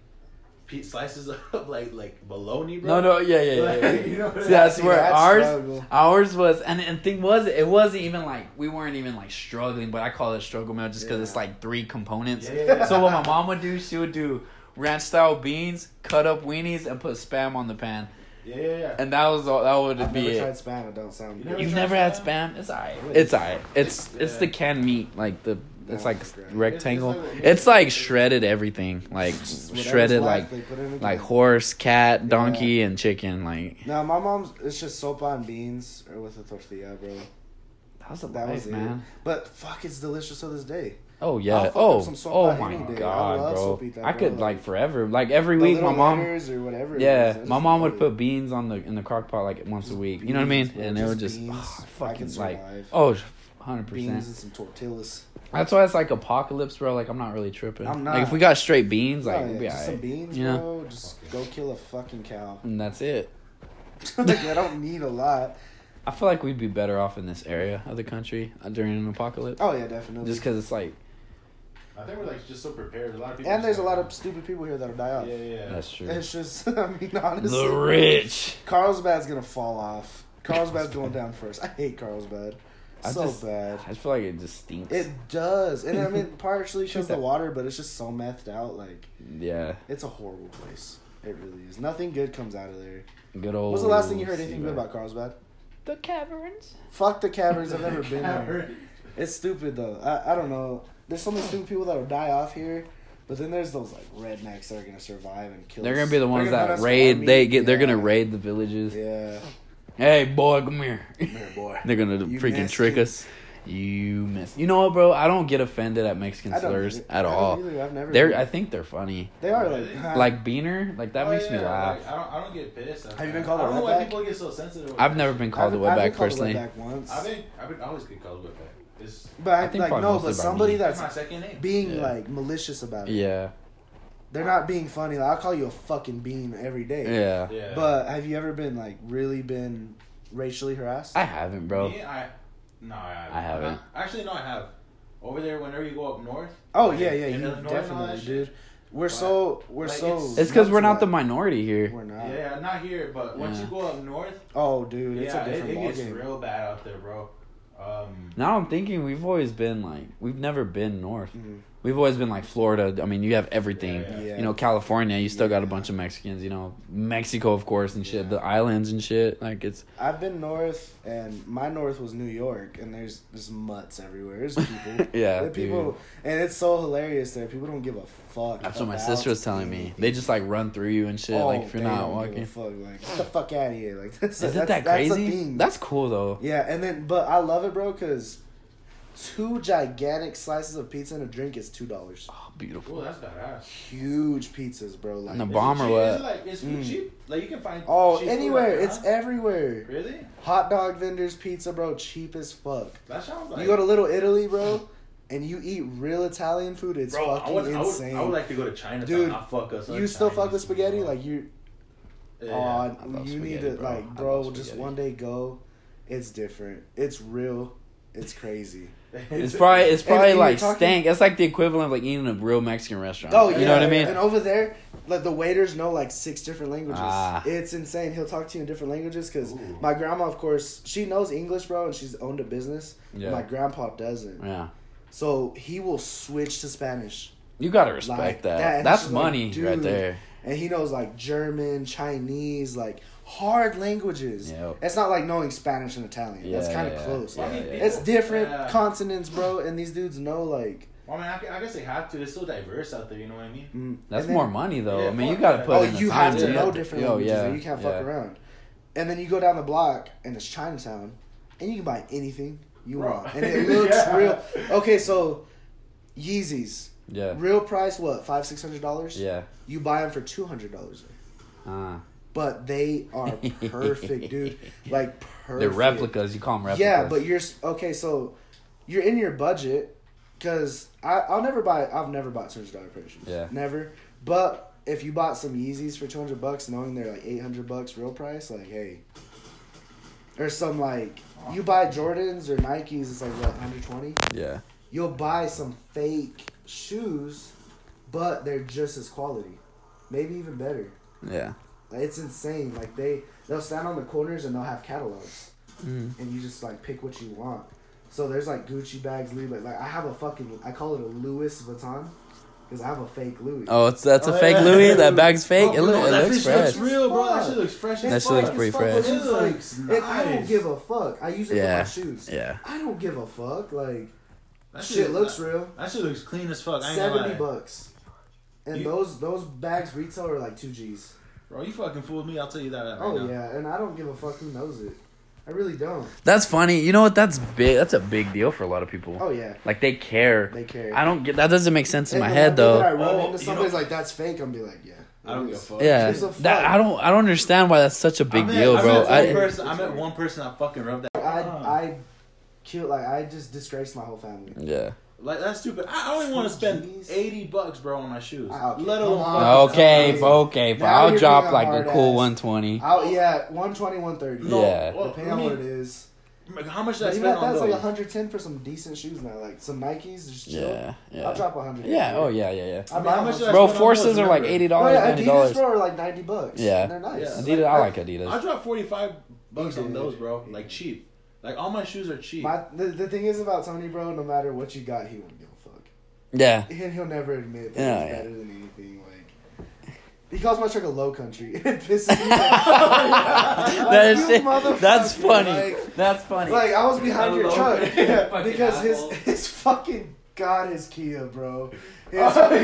[0.84, 3.02] slices of like like bologna, bro.
[3.02, 3.62] No, no, yeah, yeah, yeah.
[3.64, 3.92] Like, yeah.
[4.06, 5.86] you know See, that's where that's ours, struggle.
[5.92, 9.92] ours was, and and thing was, it wasn't even like we weren't even like struggling,
[9.92, 11.24] but I call it struggle meal just because Yeah.
[11.24, 12.48] it's like three components.
[12.50, 12.86] Yeah, yeah, yeah.
[12.86, 14.42] So what my mom would do, she would do
[14.76, 18.08] ranch style beans, cut up weenies, and put spam on the pan,
[18.46, 18.96] Yeah, yeah, yeah.
[18.98, 19.64] and that was all.
[19.64, 20.40] That would I've be never it.
[20.40, 20.88] tried spam.
[20.90, 21.50] It don't sound You good.
[21.52, 22.54] never You've tried never had spam?
[22.54, 22.58] spam?
[22.58, 22.98] It's alright.
[23.14, 23.62] It's alright.
[23.76, 24.40] It's it's Yeah.
[24.40, 25.58] the canned meat, like the
[25.90, 26.18] it's like
[26.52, 27.12] rectangle.
[27.12, 29.36] It's- it's It's like- like shredded everything, like
[29.76, 33.44] shredded left, like they put it in the like horse, cat, donkey, and chicken.
[33.44, 37.10] Like No, my mom's it's just sopa and beans or with a tortilla, bro.
[38.00, 38.72] that was a That life, was it.
[38.72, 39.04] man.
[39.24, 40.96] But fuck, it's delicious to this day.
[41.22, 41.70] Oh yeah.
[41.76, 42.76] Oh oh my.
[42.76, 43.78] I god, love bro.
[43.78, 44.20] sopita, I bro.
[44.20, 45.06] could like forever.
[45.06, 46.22] Like every The week, my mom.
[46.22, 46.98] or whatever.
[46.98, 48.00] Yeah, my mom would it.
[48.00, 50.22] put beans on the in the crock pot like once a week.
[50.22, 50.68] You know what I mean?
[50.68, 52.88] Bro, And it would just just oh, ah, fucking like survive.
[52.94, 53.18] oh,
[53.70, 54.26] hundred beans percent.
[54.26, 55.26] and some tortillas.
[55.52, 56.94] That's why it's like apocalypse, bro.
[56.96, 57.88] Like I'm not really tripping.
[57.88, 60.02] I'm Like if we got straight beans, like oh, we'll yeah, be just some alright.
[60.02, 60.58] beans, you know?
[60.58, 60.86] bro.
[60.90, 62.60] Just go kill a fucking cow.
[62.64, 63.30] And that's it.
[64.18, 65.58] like I don't need a lot.
[66.06, 68.98] I feel like we'd be better off in this area of the country uh, during
[68.98, 69.60] an apocalypse.
[69.62, 70.30] Oh yeah, definitely.
[70.30, 70.94] Just because it's like
[72.00, 73.16] I think we're like just so prepared.
[73.16, 73.52] A lot of people.
[73.52, 75.28] and there's a lot of stupid people here that'll die off.
[75.28, 75.56] Yeah, yeah.
[75.56, 75.70] yeah.
[75.70, 76.08] that's true.
[76.08, 78.56] It's just, I mean, honestly, The rich.
[78.66, 80.24] Carlsbad's gonna fall off.
[80.44, 81.64] Carlsbad's going down first.
[81.64, 82.56] I hate Carlsbad.
[83.04, 83.80] I So just- bad.
[83.86, 84.92] I just feel like it just stinks.
[84.92, 88.48] It does, and I mean, partially Shoot because the water, but it's just so methed
[88.48, 88.76] out.
[88.78, 89.06] Like
[89.40, 90.98] yeah, it's a horrible place.
[91.24, 91.80] It really is.
[91.80, 93.04] Nothing good comes out of there.
[93.40, 93.72] good old.
[93.72, 95.34] What's the last thing you heard anything good about Carlsbad?
[95.86, 96.76] The caverns.
[96.92, 97.74] Fuck the caverns.
[97.74, 98.72] I've never been there.
[99.18, 100.00] It's stupid though.
[100.02, 100.84] I, I don't know.
[101.08, 102.86] There's so many stupid people that will die off here,
[103.28, 105.84] but then there's those like rednecks that are gonna survive and kill.
[105.84, 106.00] They're us.
[106.00, 107.26] gonna be the ones that raid.
[107.26, 107.48] They meat.
[107.48, 107.66] get.
[107.66, 108.96] They're gonna raid the villages.
[108.96, 109.40] Yeah.
[110.00, 111.02] Hey, boy, come here.
[111.20, 111.80] Come here, boy.
[111.86, 113.02] They're gonna You freaking missed trick it.
[113.02, 113.28] us.
[113.66, 114.58] You miss.
[114.58, 115.12] You know what, bro?
[115.12, 117.06] I don't get offended at Mexican slurs either.
[117.10, 117.60] at I all.
[117.60, 117.82] either.
[117.84, 118.12] I've never.
[118.14, 118.30] They're.
[118.30, 118.38] been.
[118.38, 119.30] I think they're funny.
[119.42, 119.96] They are like Really?
[119.96, 120.14] huh.
[120.18, 121.98] Like beaner, like that Oh, makes me yeah, laugh.
[122.00, 122.32] Like, I don't.
[122.34, 123.12] I don't get pissed.
[123.12, 124.04] Have you been called a don't know why wetback?
[124.06, 124.90] people get so sensitive.
[124.92, 126.54] with I've never been called a I've- I've been wetback called a personally.
[126.54, 127.12] wetback once.
[127.12, 127.44] I've been.
[127.62, 127.82] I've been.
[127.82, 129.04] I always get called wetback.
[129.04, 130.78] It's, but I, I think like no, but somebody me.
[130.80, 131.58] that's that's my second name.
[131.62, 132.02] being Yeah.
[132.02, 133.14] like malicious about it.
[133.14, 133.50] Yeah,
[134.32, 135.18] They're not being funny.
[135.18, 137.06] Like I'll call you a fucking bean every day.
[137.20, 137.48] yeah.
[137.52, 137.74] Yeah.
[137.76, 139.96] But have you ever been like really been
[140.32, 141.18] racially harassed?
[141.18, 141.90] I haven't, bro.
[141.90, 142.28] Me, I.
[142.82, 143.36] No, I haven't.
[143.38, 143.74] I haven't.
[143.74, 144.66] Uh, Actually, no, I have.
[145.22, 146.52] Over there, whenever you go up north.
[146.74, 148.50] oh like, yeah, yeah, you Illinois and all that definitely, shit, dude.
[148.92, 150.08] We're But, so we're like, so.
[150.16, 151.92] it's- It's because we're nuts not the minority here.
[151.94, 152.28] We're not.
[152.30, 153.66] Yeah, not here, but once Yeah.
[153.66, 156.16] you go up north, Oh, dude, it's yeah, a it, different it gets ballgame.
[156.24, 157.30] real bad out there, bro.
[157.80, 161.32] Um, Now I'm thinking we've always been like we've never been north.
[161.36, 161.60] Mhm.
[161.90, 163.02] We've always been like Florida.
[163.02, 164.02] I mean, you have everything.
[164.02, 164.36] Yeah, yeah.
[164.38, 166.44] You know, California, you still got a bunch of Mexicans.
[166.44, 168.26] You know, Mexico, of course, and shit.
[168.26, 168.30] Yeah.
[168.30, 169.42] The islands and shit.
[169.42, 174.00] Like it's I've been north, and my north was New York, and there's there's mutts
[174.00, 174.38] everywhere.
[174.38, 175.08] There's people.
[175.14, 177.48] Yeah, There people, and it's so hilarious there.
[177.48, 178.62] People don't give a fuck.
[178.62, 179.78] that's what my sister was telling me.
[179.78, 179.96] anything.
[179.98, 181.42] They just like run through you and shit.
[181.42, 182.34] Oh, like if you're they not walking.
[182.36, 182.66] give a fuck.
[182.78, 183.96] Like get the fuck out of here.
[184.00, 185.30] Like that's, Isn't that's, that that's a crazy?
[185.32, 185.58] thing.
[185.58, 186.38] That's cool though.
[186.42, 188.38] yeah, and then but I love it, bro, because
[189.16, 192.28] two gigantic slices of pizza and a drink is two dollars.
[192.32, 193.00] Oh, beautiful.
[193.00, 193.64] oh, that's badass.
[193.66, 195.20] Huge pizzas, bro.
[195.20, 195.92] Like And the bomber it bomb cheap?
[195.92, 196.04] what?
[196.08, 196.90] Is it like is food Mm.
[196.90, 197.20] cheap?
[197.28, 197.84] Like you can find.
[197.88, 198.78] oh, cheap food anywhere.
[198.78, 199.86] out It's everywhere.
[199.90, 200.26] really.
[200.42, 202.94] Hot dog vendors, pizza, bro, cheap as fuck.
[203.08, 203.62] That sounds like.
[203.62, 204.88] You go to Little Italy, bro,
[205.30, 206.98] and you eat real Italian food.
[206.98, 208.16] It's bro, fucking I would, insane.
[208.16, 209.06] I would like to go to China.
[209.06, 209.90] Dude, I fuck us.
[209.90, 211.02] you still fuck with spaghetti?
[211.04, 211.50] Like you,
[212.42, 212.96] Yeah.
[213.04, 213.90] oh, you need to bro.
[213.90, 214.52] like, bro.
[214.52, 215.60] Just one day go.
[216.08, 216.84] It's different.
[216.96, 217.76] It's real.
[218.16, 218.88] It's crazy.
[219.32, 221.06] It's probably it's probably you're like talking- stank.
[221.08, 223.34] It's like the equivalent of like eating a real Mexican restaurant.
[223.36, 223.66] Oh, you yeah.
[223.68, 224.08] know what I mean?
[224.08, 224.76] And over there,
[225.08, 227.02] like the waiters know like six different languages.
[227.04, 227.42] Ah.
[227.46, 228.14] It's insane.
[228.14, 231.66] He'll talk to you in different languages because my grandma, of course, she knows English,
[231.66, 232.96] bro, and she's owned a business.
[233.14, 233.32] Yeah.
[233.32, 234.44] My grandpa doesn't.
[234.44, 234.68] Yeah,
[235.10, 237.34] So he will switch to Spanish.
[237.58, 238.58] you gotta respect Like that.
[238.60, 240.18] that, That's just like, money right there.
[240.46, 244.52] and he knows like German, Chinese, like hard languages.
[244.52, 244.78] Yep.
[244.82, 246.52] It's not like knowing Spanish and Italian.
[246.52, 247.38] That's kind of yeah, close.
[247.38, 247.60] yeah, I yeah.
[247.86, 248.70] It's different Yeah.
[248.70, 250.88] continents, bro, and these dudes know like.
[251.06, 252.22] Well, I mean, I, guess they have to.
[252.22, 253.18] It's so diverse out there.
[253.20, 253.70] You know what I mean?
[253.76, 253.98] Mm.
[254.10, 255.02] That's then- more money though.
[255.04, 256.74] Yeah, I mean, you gotta put Oh, in you time have to to know it.
[256.76, 257.32] different Yo, languages.
[257.38, 258.02] yeah, you can't fuck yeah.
[258.02, 258.38] around.
[258.96, 261.12] And then you go down the block, and it's Chinatown,
[261.60, 263.12] and you can buy anything you Bro.
[263.12, 264.16] want, and it looks Yeah.
[264.18, 264.44] real.
[264.72, 265.46] Okay, so
[266.18, 269.20] Yeezys, Yeah, real price what five six hundred dollars?
[269.20, 269.44] yeah.
[269.68, 271.06] You buy them for two hundred dollars.
[271.68, 272.00] Uh,
[272.34, 273.32] but they are
[273.70, 274.58] perfect, dude.
[274.90, 275.60] Like perfect.
[275.60, 276.34] they're replicas.
[276.34, 276.80] You call them replicas.
[276.86, 277.94] Yeah, but you're okay.
[277.94, 278.36] So
[278.88, 279.96] you're in your budget
[280.38, 281.88] because I'll never buy.
[281.92, 283.22] I've never bought two hundred dollar pair of shoes.
[283.28, 283.48] Yeah.
[283.52, 283.92] never.
[284.26, 287.68] But if you bought some Yeezys for two hundred bucks, knowing they're like eight hundred
[287.68, 289.00] bucks real price, like hey.
[290.38, 291.20] Or some like
[291.52, 294.14] you buy Jordans or Nikes, it's like what hundred twenty.
[294.34, 297.52] yeah, You'll buy some fake shoes,
[298.12, 299.58] but they're just as quality,
[300.10, 300.92] maybe even better.
[301.30, 301.54] yeah.
[301.92, 302.74] Like, it's insane.
[302.76, 305.52] Like they they'll stand on the corners and they'll have catalogs,
[305.86, 306.18] Mm.
[306.20, 307.64] and you just like pick what you want.
[308.12, 309.48] So there's like Gucci bags, Louis.
[309.48, 312.08] Like, like I have a fucking I call it a Louis Vuitton
[312.68, 313.66] because I have a fake Louis.
[313.68, 314.64] Oh, it's that's a Oh, fake yeah.
[314.64, 314.94] Louis.
[314.96, 315.72] That bag's fake.
[315.72, 316.76] Oh, it, look, no, it that looks shit fresh.
[316.76, 317.26] looks real, bro.
[317.26, 318.02] That shit looks fresh.
[318.04, 318.98] That as shit looks pretty as fresh.
[318.98, 321.18] it's It like- looks it- I don't give a fuck.
[321.24, 321.84] I use it Yeah.
[321.84, 322.30] for my shoes.
[322.32, 322.58] Yeah.
[322.66, 323.72] I don't give a fuck.
[323.72, 324.08] Like
[324.74, 325.68] That shit looks real.
[325.78, 326.84] That shit looks clean as fuck.
[326.84, 327.40] I ain't gonna Seventy lie.
[327.54, 327.90] bucks,
[328.68, 331.14] and You- those those bags retail are like two G's.
[331.50, 332.38] Bro, you fucking fooled me.
[332.40, 333.28] I'll tell you that right Oh now.
[333.28, 334.94] yeah, and I don't give a fuck who knows it.
[335.48, 336.08] I really don't.
[336.24, 336.80] That's funny.
[336.82, 337.16] You know what?
[337.16, 337.76] That's big.
[337.78, 339.18] That's a big deal for a lot of people.
[339.20, 340.52] Oh yeah, Like they care.
[340.54, 340.96] they care.
[340.96, 341.38] I don't get.
[341.38, 342.96] That doesn't make sense in And my head one day I though.
[342.98, 344.40] run Oh, into you somebody's know- like that's fake.
[344.42, 344.94] I'm be like, yeah.
[345.26, 345.82] I don't give a fuck.
[345.82, 346.66] Yeah, that.
[346.66, 347.00] I don't.
[347.02, 348.84] I don't understand why that's such a big I met, deal, I.
[348.84, 351.24] Met one I, person, I met one person that fucking rubbed that.
[351.24, 351.98] I I
[352.64, 354.54] killed like I just disgraced my whole family.
[354.58, 354.92] yeah.
[355.22, 355.86] Like that's stupid.
[355.90, 357.12] I only want to spend Jeez.
[357.12, 358.50] eighty bucks, bro, on my shoes.
[358.54, 358.84] Ah, okay.
[358.84, 359.70] Let alone on.
[359.70, 360.24] Okay, Crazy.
[360.24, 362.42] okay, but Now I'll drop like a cool ass.
[362.42, 362.82] 120.
[362.82, 364.50] Out yeah, 120, 130.
[364.50, 364.94] No, Yeah.
[364.94, 366.06] well, Depending on let what it is.
[366.68, 367.70] How much did I But even spend that, on that's those?
[367.70, 369.38] like 110 for some decent shoes now.
[369.38, 370.68] Like some Nikes, just chill.
[370.70, 371.28] Yeah, yeah.
[371.28, 371.86] I'll drop 100.
[371.86, 372.14] Yeah.
[372.16, 372.84] Oh yeah, yeah, yeah.
[372.92, 373.40] I I mean, how much them.
[373.42, 375.26] did I Bro, spend on forces those, are like eighty eighty Oh dollars, yeah, Adidas
[375.26, 375.54] dollars.
[375.54, 376.60] bro are like 90 bucks.
[376.62, 376.82] Yeah.
[376.84, 377.22] And they're nice.
[377.22, 377.44] Yeah.
[377.56, 378.28] Adidas, I like Adidas.
[378.32, 379.14] I dropped forty five
[379.52, 380.44] bucks on those, bro.
[380.50, 381.08] Like cheap.
[381.42, 382.44] Like all my shoes are cheap.
[382.44, 385.40] My, the, the thing is about Tony, bro, no matter what you got, he won't
[385.40, 385.82] give a fuck.
[386.34, 386.66] Yeah.
[386.70, 388.18] And he'll never admit that Yeah, he's yeah.
[388.18, 389.02] better than anything.
[389.08, 389.96] Like
[390.32, 391.56] He calls my truck a low country.
[391.56, 393.90] It pisses me off.
[393.90, 395.50] That is You shit- that's funny.
[395.52, 396.52] Like, That's funny.
[396.52, 399.12] like I was behind your truck country, fucking because his asshole.
[399.12, 401.72] his fucking god his Kia, bro.
[402.12, 402.64] His Oh, fucking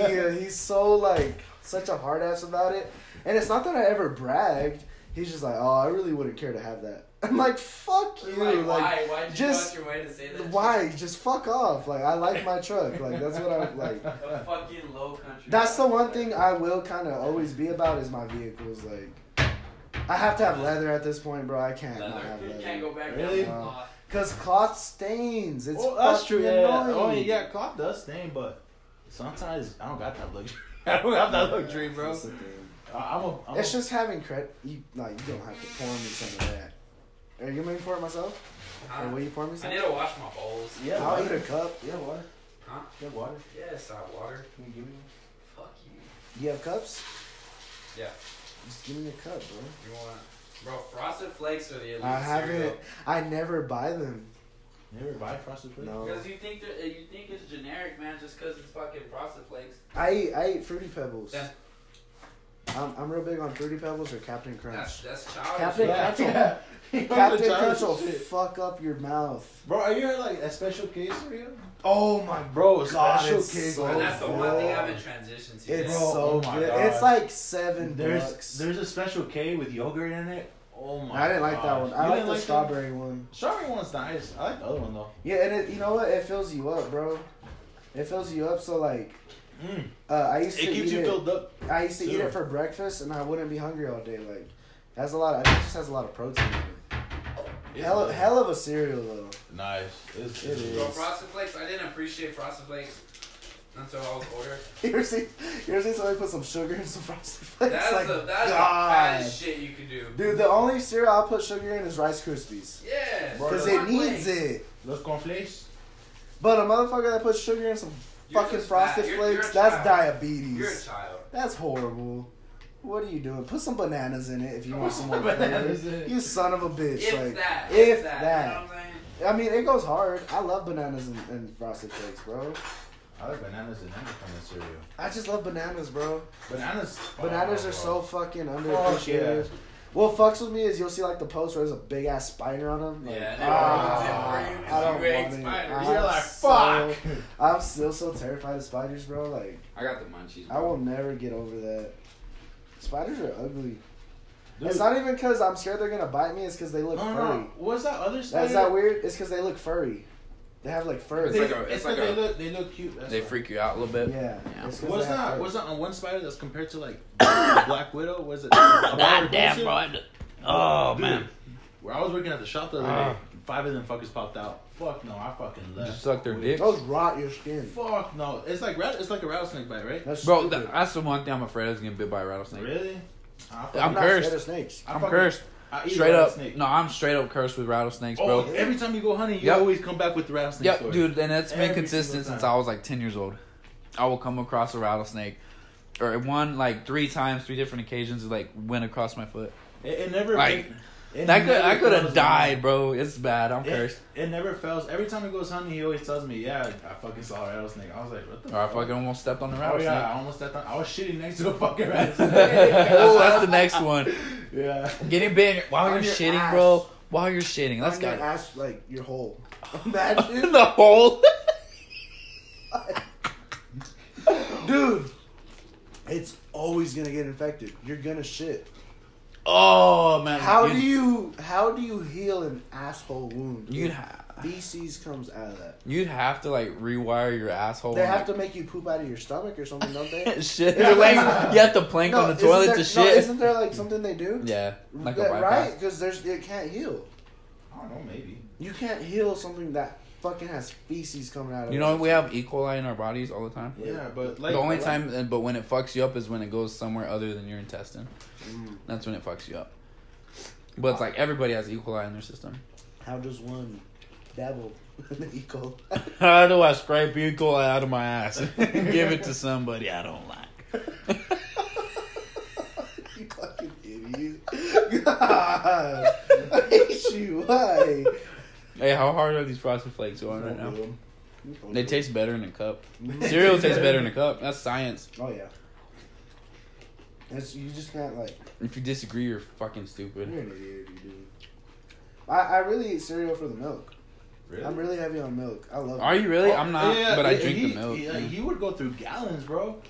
[0.00, 0.06] yeah.
[0.08, 0.32] Kia.
[0.32, 2.90] He's so like such a hard ass about it.
[3.26, 4.84] And it's not that I ever bragged.
[5.14, 7.06] He's just like, oh, I really wouldn't care to have that.
[7.22, 8.34] I'm like, fuck you.
[8.36, 9.06] like, Like, why?
[9.08, 10.46] Why did you just- go out your way to say that?
[10.48, 10.88] why?
[10.96, 11.86] Just fuck off.
[11.86, 12.98] Like, I like my truck.
[12.98, 14.02] Like, that's what I like.
[14.04, 15.44] A fucking low country.
[15.48, 18.82] That's the one thing I will kind of always be about is my vehicles.
[18.84, 19.10] Like,
[20.08, 21.60] I have to have leather at this point, bro.
[21.60, 22.26] I can't not Leather.
[22.28, 22.62] have You leather.
[22.62, 23.42] can't go back Really?
[23.42, 23.64] down.
[23.64, 23.74] No.
[24.08, 25.68] Cause cloth stains.
[25.68, 26.42] It's Well, that's true.
[26.42, 26.50] Yeah.
[26.68, 27.18] Oh, annoying.
[27.18, 28.60] Oh yeah, cloth does stain, but
[29.08, 30.58] sometimes I don't got that luxury.
[30.86, 32.06] I don't have that luxury, bro.
[32.08, 32.38] That's the thing.
[32.92, 33.38] I- I'm a.
[33.46, 34.52] I'm It's a, just having credit.
[34.64, 36.72] You no, you don't have to pour me some of that.
[37.42, 38.58] Are you gonna pour it myself?
[38.98, 39.70] Or will you pour me some?
[39.70, 40.78] I need to wash my bowls.
[40.84, 41.36] Yeah, I'll water.
[41.36, 41.78] eat a cup.
[41.86, 42.22] Yeah, water.
[42.66, 42.80] Huh?
[43.00, 43.34] Yeah, water.
[43.56, 44.44] Yes, hot water.
[44.56, 44.92] Can you give me
[45.56, 46.42] Fuck you.
[46.42, 47.02] You have cups?
[47.98, 48.08] Yeah.
[48.66, 49.58] Just give me a cup, bro.
[49.86, 50.20] You want?
[50.64, 52.76] Bro, frosted flakes are the elite I haven't.
[53.06, 54.26] I never buy them.
[54.92, 55.90] Never buy frosted flakes.
[55.90, 56.04] No.
[56.04, 59.76] Because you think you think it's generic, man, just because it's fucking frosted flakes.
[59.94, 60.34] I eat.
[60.34, 61.32] I eat fruity pebbles.
[61.32, 61.48] Yeah.
[62.76, 64.76] I'm, I'm real big on fruity pebbles or Captain Crunch.
[64.76, 65.56] That's that's childish.
[65.56, 66.14] Captain man.
[66.14, 66.32] Crunch yeah.
[66.32, 68.14] Captain Childish Crunch will shit.
[68.22, 69.62] fuck up your mouth.
[69.66, 71.50] Bro, are you at like a special K cereal?
[71.84, 73.76] Oh my Bro, God, special it's case.
[73.76, 75.72] so And that's the one thing I haven't transitioned to.
[75.72, 75.96] It's.
[75.96, 76.68] Bro, so oh my good.
[76.68, 76.86] God.
[76.86, 78.58] It's like seven There's bucks.
[78.58, 80.50] there's a special K with yogurt in it.
[80.82, 81.24] Oh my!
[81.24, 81.80] I didn't like that gosh.
[81.82, 81.90] one.
[81.90, 82.40] You I like didn't the that?
[82.40, 83.28] strawberry one.
[83.32, 84.34] Strawberry one's nice.
[84.38, 85.06] I like the other one though.
[85.24, 86.08] Yeah, and it, you know what?
[86.08, 87.18] It fills you up, bro.
[87.94, 88.60] It fills you up.
[88.60, 89.14] So like,
[89.62, 89.84] Mm.
[90.08, 91.04] uh, I used It to keeps eat you it.
[91.04, 91.52] filled up.
[91.70, 92.22] I used to eat too.
[92.22, 94.16] it for breakfast, and I wouldn't be hungry all day.
[94.16, 94.50] Like, it
[94.96, 95.34] has a lot.
[95.34, 96.64] Of, it just has a lot of protein in it.
[97.74, 98.14] It's Hell, good.
[98.14, 99.30] hell of a cereal though.
[99.56, 99.84] Nice.
[100.18, 100.76] It's, It it's is.
[100.76, 101.56] Bro, frosted flakes.
[101.56, 103.00] I didn't appreciate frosted flakes
[103.76, 104.58] until I was older.
[104.82, 105.26] You ever see?
[105.66, 107.72] You ever see somebody put some sugar in some frosted flakes?
[107.74, 109.30] That's like, the that's the God.
[109.30, 110.06] shit you can do.
[110.16, 112.82] Dude, the only cereal I'll put sugar in is Rice Krispies.
[112.86, 114.66] Yeah, Because it needs it.
[114.84, 115.66] Los cornflakes.
[116.42, 117.90] But a motherfucker that puts sugar in some
[118.30, 119.10] You're fucking just frosted fat.
[119.14, 120.58] You're- you're flakes—that's diabetes.
[120.58, 121.20] You're a child.
[121.30, 122.30] That's horrible.
[122.82, 123.44] What are you doing?
[123.44, 125.96] Put some bananas in it if you want some more Bananas flavor.
[125.96, 126.08] in it.
[126.08, 126.98] You son of a bitch.
[127.02, 127.66] If like, that.
[127.70, 128.20] if If, that.
[128.22, 128.46] that.
[128.48, 128.82] You know what I'm
[129.18, 129.34] saying?
[129.34, 130.22] I mean, it goes hard.
[130.30, 132.52] I love bananas and, and frosted flakes, bro.
[133.20, 134.66] I like bananas and every kind of cereal.
[134.98, 136.22] I just love bananas, bro.
[136.50, 136.98] Bananas.
[137.20, 139.44] Bananas oh, are so fucking underappreciated.
[139.44, 139.50] yeah.
[139.92, 142.28] What fucks with me is you'll see like the post where there's a big ass
[142.32, 143.04] spider on them.
[143.04, 145.40] Like, Yeah, and they ah, ruins it for you 'cause I don't you want it.
[145.42, 145.76] spiders.
[145.76, 146.96] I'm You're like, so- fuck.
[147.40, 149.28] I'm still so terrified of spiders, bro.
[149.28, 150.50] Like I got the munchies.
[150.50, 151.90] I will never get over that.
[152.80, 153.76] Spiders are ugly.
[154.58, 156.44] Dude, It's not even because I'm scared they're gonna bite me.
[156.44, 157.38] It's because they look no, no, furry.
[157.38, 157.46] no.
[157.58, 158.42] What's that other spider?
[158.42, 159.04] That's that weird.
[159.04, 160.04] It's because they look furry.
[160.62, 161.24] They have like fur.
[161.26, 162.38] It's They, like a- it's it's like like they a- look.
[162.38, 162.98] They look cute.
[162.98, 163.26] That's They why.
[163.26, 164.10] freak you out a little bit.
[164.14, 164.38] yeah.
[164.56, 164.64] Yeah.
[164.64, 165.34] What's that?
[165.34, 165.40] fur.
[165.40, 168.20] What's that on one spider that's compared to like Black Widow?
[168.20, 168.50] Was it?
[168.50, 169.86] God damn, bro.
[170.44, 171.28] Oh Dude, man.
[171.80, 173.12] Where I was working at the shop the other Ah.
[173.12, 173.18] day,
[173.50, 174.60] five of them fuckers popped out.
[174.74, 175.90] Fuck no, I fucking You left.
[175.90, 176.42] just suck their Wait.
[176.42, 176.58] dick.
[176.58, 177.66] Those rot your skin.
[177.66, 178.94] Fuck no, it's like rat.
[179.00, 180.04] It's like a rattlesnake bite, right?
[180.04, 180.68] That's Bro, stupid.
[180.68, 182.62] that, that's the one thing I'm afraid of is getting bit by a rattlesnake.
[182.62, 183.00] Really?
[183.50, 184.26] I fucking- I'm not cursed.
[184.28, 184.84] scared of snakes.
[184.86, 185.42] I I'm fucking- cursed.
[185.72, 186.18] I eat Straight up.
[186.28, 186.56] rattlesnake.
[186.56, 188.52] No, I'm straight up cursed with rattlesnakes, Oh, bro.
[188.54, 189.58] every time you go hunting, you Yep.
[189.58, 190.92] always come back with the rattlesnake Yep, story.
[190.92, 192.50] dude, and it's been Every consistent single since time.
[192.52, 193.34] I was like 10 years old.
[193.98, 195.38] I will come across a rattlesnake,
[196.00, 199.52] or one like three times, three different occasions, it, like went across my foot.
[199.84, 200.36] It, it never.
[200.36, 200.66] Like,
[201.12, 202.92] That could I could have died, bro.
[202.92, 203.50] It's bad.
[203.50, 203.98] I'm It, cursed.
[204.14, 204.88] it never fails.
[204.88, 207.88] Every time he goes hunting, he always tells me, "Yeah, I fucking saw a rattlesnake."
[207.92, 209.90] I was like, "What the?" Or I fucking almost stepped on the rattlesnake.
[209.90, 210.64] Oh yeah, I almost stepped on.
[210.66, 212.30] I was shitting next to a fucking rattlesnake.
[212.30, 214.12] that's, that's the next one.
[214.54, 214.88] yeah.
[215.08, 216.52] Getting bit while On you're your shitting, ass.
[216.52, 216.86] bro.
[217.10, 218.22] While you're shitting, let's On your go.
[218.22, 219.40] ass like your hole.
[219.84, 221.22] Imagine, the hole.
[224.66, 225.10] dude.
[226.06, 227.72] It's always gonna get infected.
[227.84, 228.66] You're gonna shit.
[229.52, 230.40] Oh man.
[230.40, 233.66] How You'd- do you how do you heal an asshole wound?
[233.70, 234.24] You'd have.
[234.42, 235.80] feces comes out of that.
[235.84, 237.94] You'd have to like rewire your asshole.
[237.94, 240.40] They and, have to make you poop out of your stomach or something, don't they?
[240.40, 240.78] shit.
[240.78, 240.90] Yeah.
[240.90, 243.18] Like, you have to plank on the toilet there, to no, shit.
[243.18, 244.40] isn't there like something they do?
[244.44, 245.42] yeah, like a That- bypass.
[245.70, 245.78] right?
[245.78, 247.04] Because there's it can't heal.
[247.74, 248.38] I don't know, maybe.
[248.58, 252.34] You can't heal something that fucking has feces coming out of You know we have
[252.34, 252.42] E.
[252.42, 253.74] coli in our bodies all the time.
[253.82, 256.42] Yeah, but like the only like- time, but when it fucks you up is when
[256.42, 258.06] it goes somewhere other than your intestine.
[258.50, 258.76] Mm.
[258.86, 259.72] That's when it fucks you up.
[260.78, 261.76] But it's like everybody has E.
[261.76, 262.54] coli in their system.
[263.04, 263.80] How does one
[264.36, 264.72] dabble
[265.10, 265.74] in the coli?
[266.18, 267.34] How do I scrape E.
[267.34, 270.46] coli out of my ass and give it to somebody I don't like?
[273.18, 275.04] you fucking idiot.
[275.04, 276.14] God.
[276.52, 277.42] I hate you.
[277.46, 278.04] Why?
[278.80, 280.72] Hey, how hard are these frosted flakes going right now?
[281.70, 282.82] They taste better in a cup.
[283.02, 283.28] Mm.
[283.28, 284.40] Cereal tastes better in a cup.
[284.42, 285.08] That's science.
[285.18, 285.46] Oh yeah.
[287.30, 288.36] It's, you just can't like.
[288.60, 290.28] If you disagree, you're fucking stupid.
[290.30, 290.58] You're stupid.
[290.58, 291.16] an idiot, if you do.
[292.28, 293.94] I I really eat cereal for the milk.
[294.50, 294.64] Really?
[294.64, 295.66] I'm really heavy on milk.
[295.72, 296.00] I love.
[296.00, 296.22] Are it.
[296.22, 296.50] you really?
[296.50, 297.98] Oh, I'm not, yeah, but I drink he, the milk.
[297.98, 299.80] He, like, he would go through gallons, bro.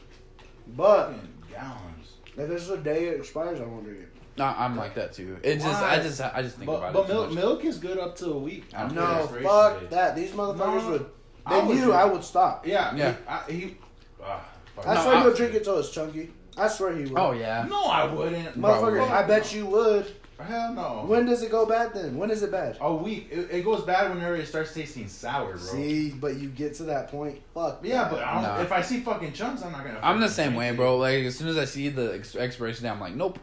[0.77, 2.13] But Fucking gallons.
[2.37, 4.10] if it's a day it expires, I won't drink it.
[4.37, 5.39] No, I'm like that too.
[5.43, 7.79] It just, I just, I just think But, about but it But milk, milk is
[7.79, 8.65] good up to a week.
[8.75, 9.91] I don't No, fuck date.
[9.91, 10.17] that.
[10.17, 11.07] These motherfuckers No, would.
[11.47, 12.67] I Then would you, I would stop.
[12.67, 13.13] Yeah, Yeah.
[13.13, 13.77] He, I, he
[14.23, 14.41] ah,
[14.77, 14.87] fuck.
[14.87, 16.31] I No, swear I- he'll drink it till it's chunky.
[16.57, 17.19] I swear he would.
[17.19, 17.67] Oh yeah.
[17.69, 18.61] No, I wouldn't.
[18.61, 20.13] Motherfucker, I bet you would.
[20.39, 21.05] Hell no.
[21.07, 22.17] When does it go bad then?
[22.17, 22.79] When is it bad?
[22.81, 23.29] a week.
[23.31, 25.59] It, it goes bad whenever it starts tasting sour, bro.
[25.59, 27.41] See, but you get to that point.
[27.53, 27.81] Fuck.
[27.83, 28.11] Yeah, that.
[28.11, 28.61] but I don't, Nah.
[28.63, 30.01] if I see fucking chunks, I'm not gonna.
[30.03, 30.77] I'm the same way, it.
[30.77, 30.97] bro.
[30.97, 33.39] Like as soon as I see the ex- expiration date, I'm like, nope.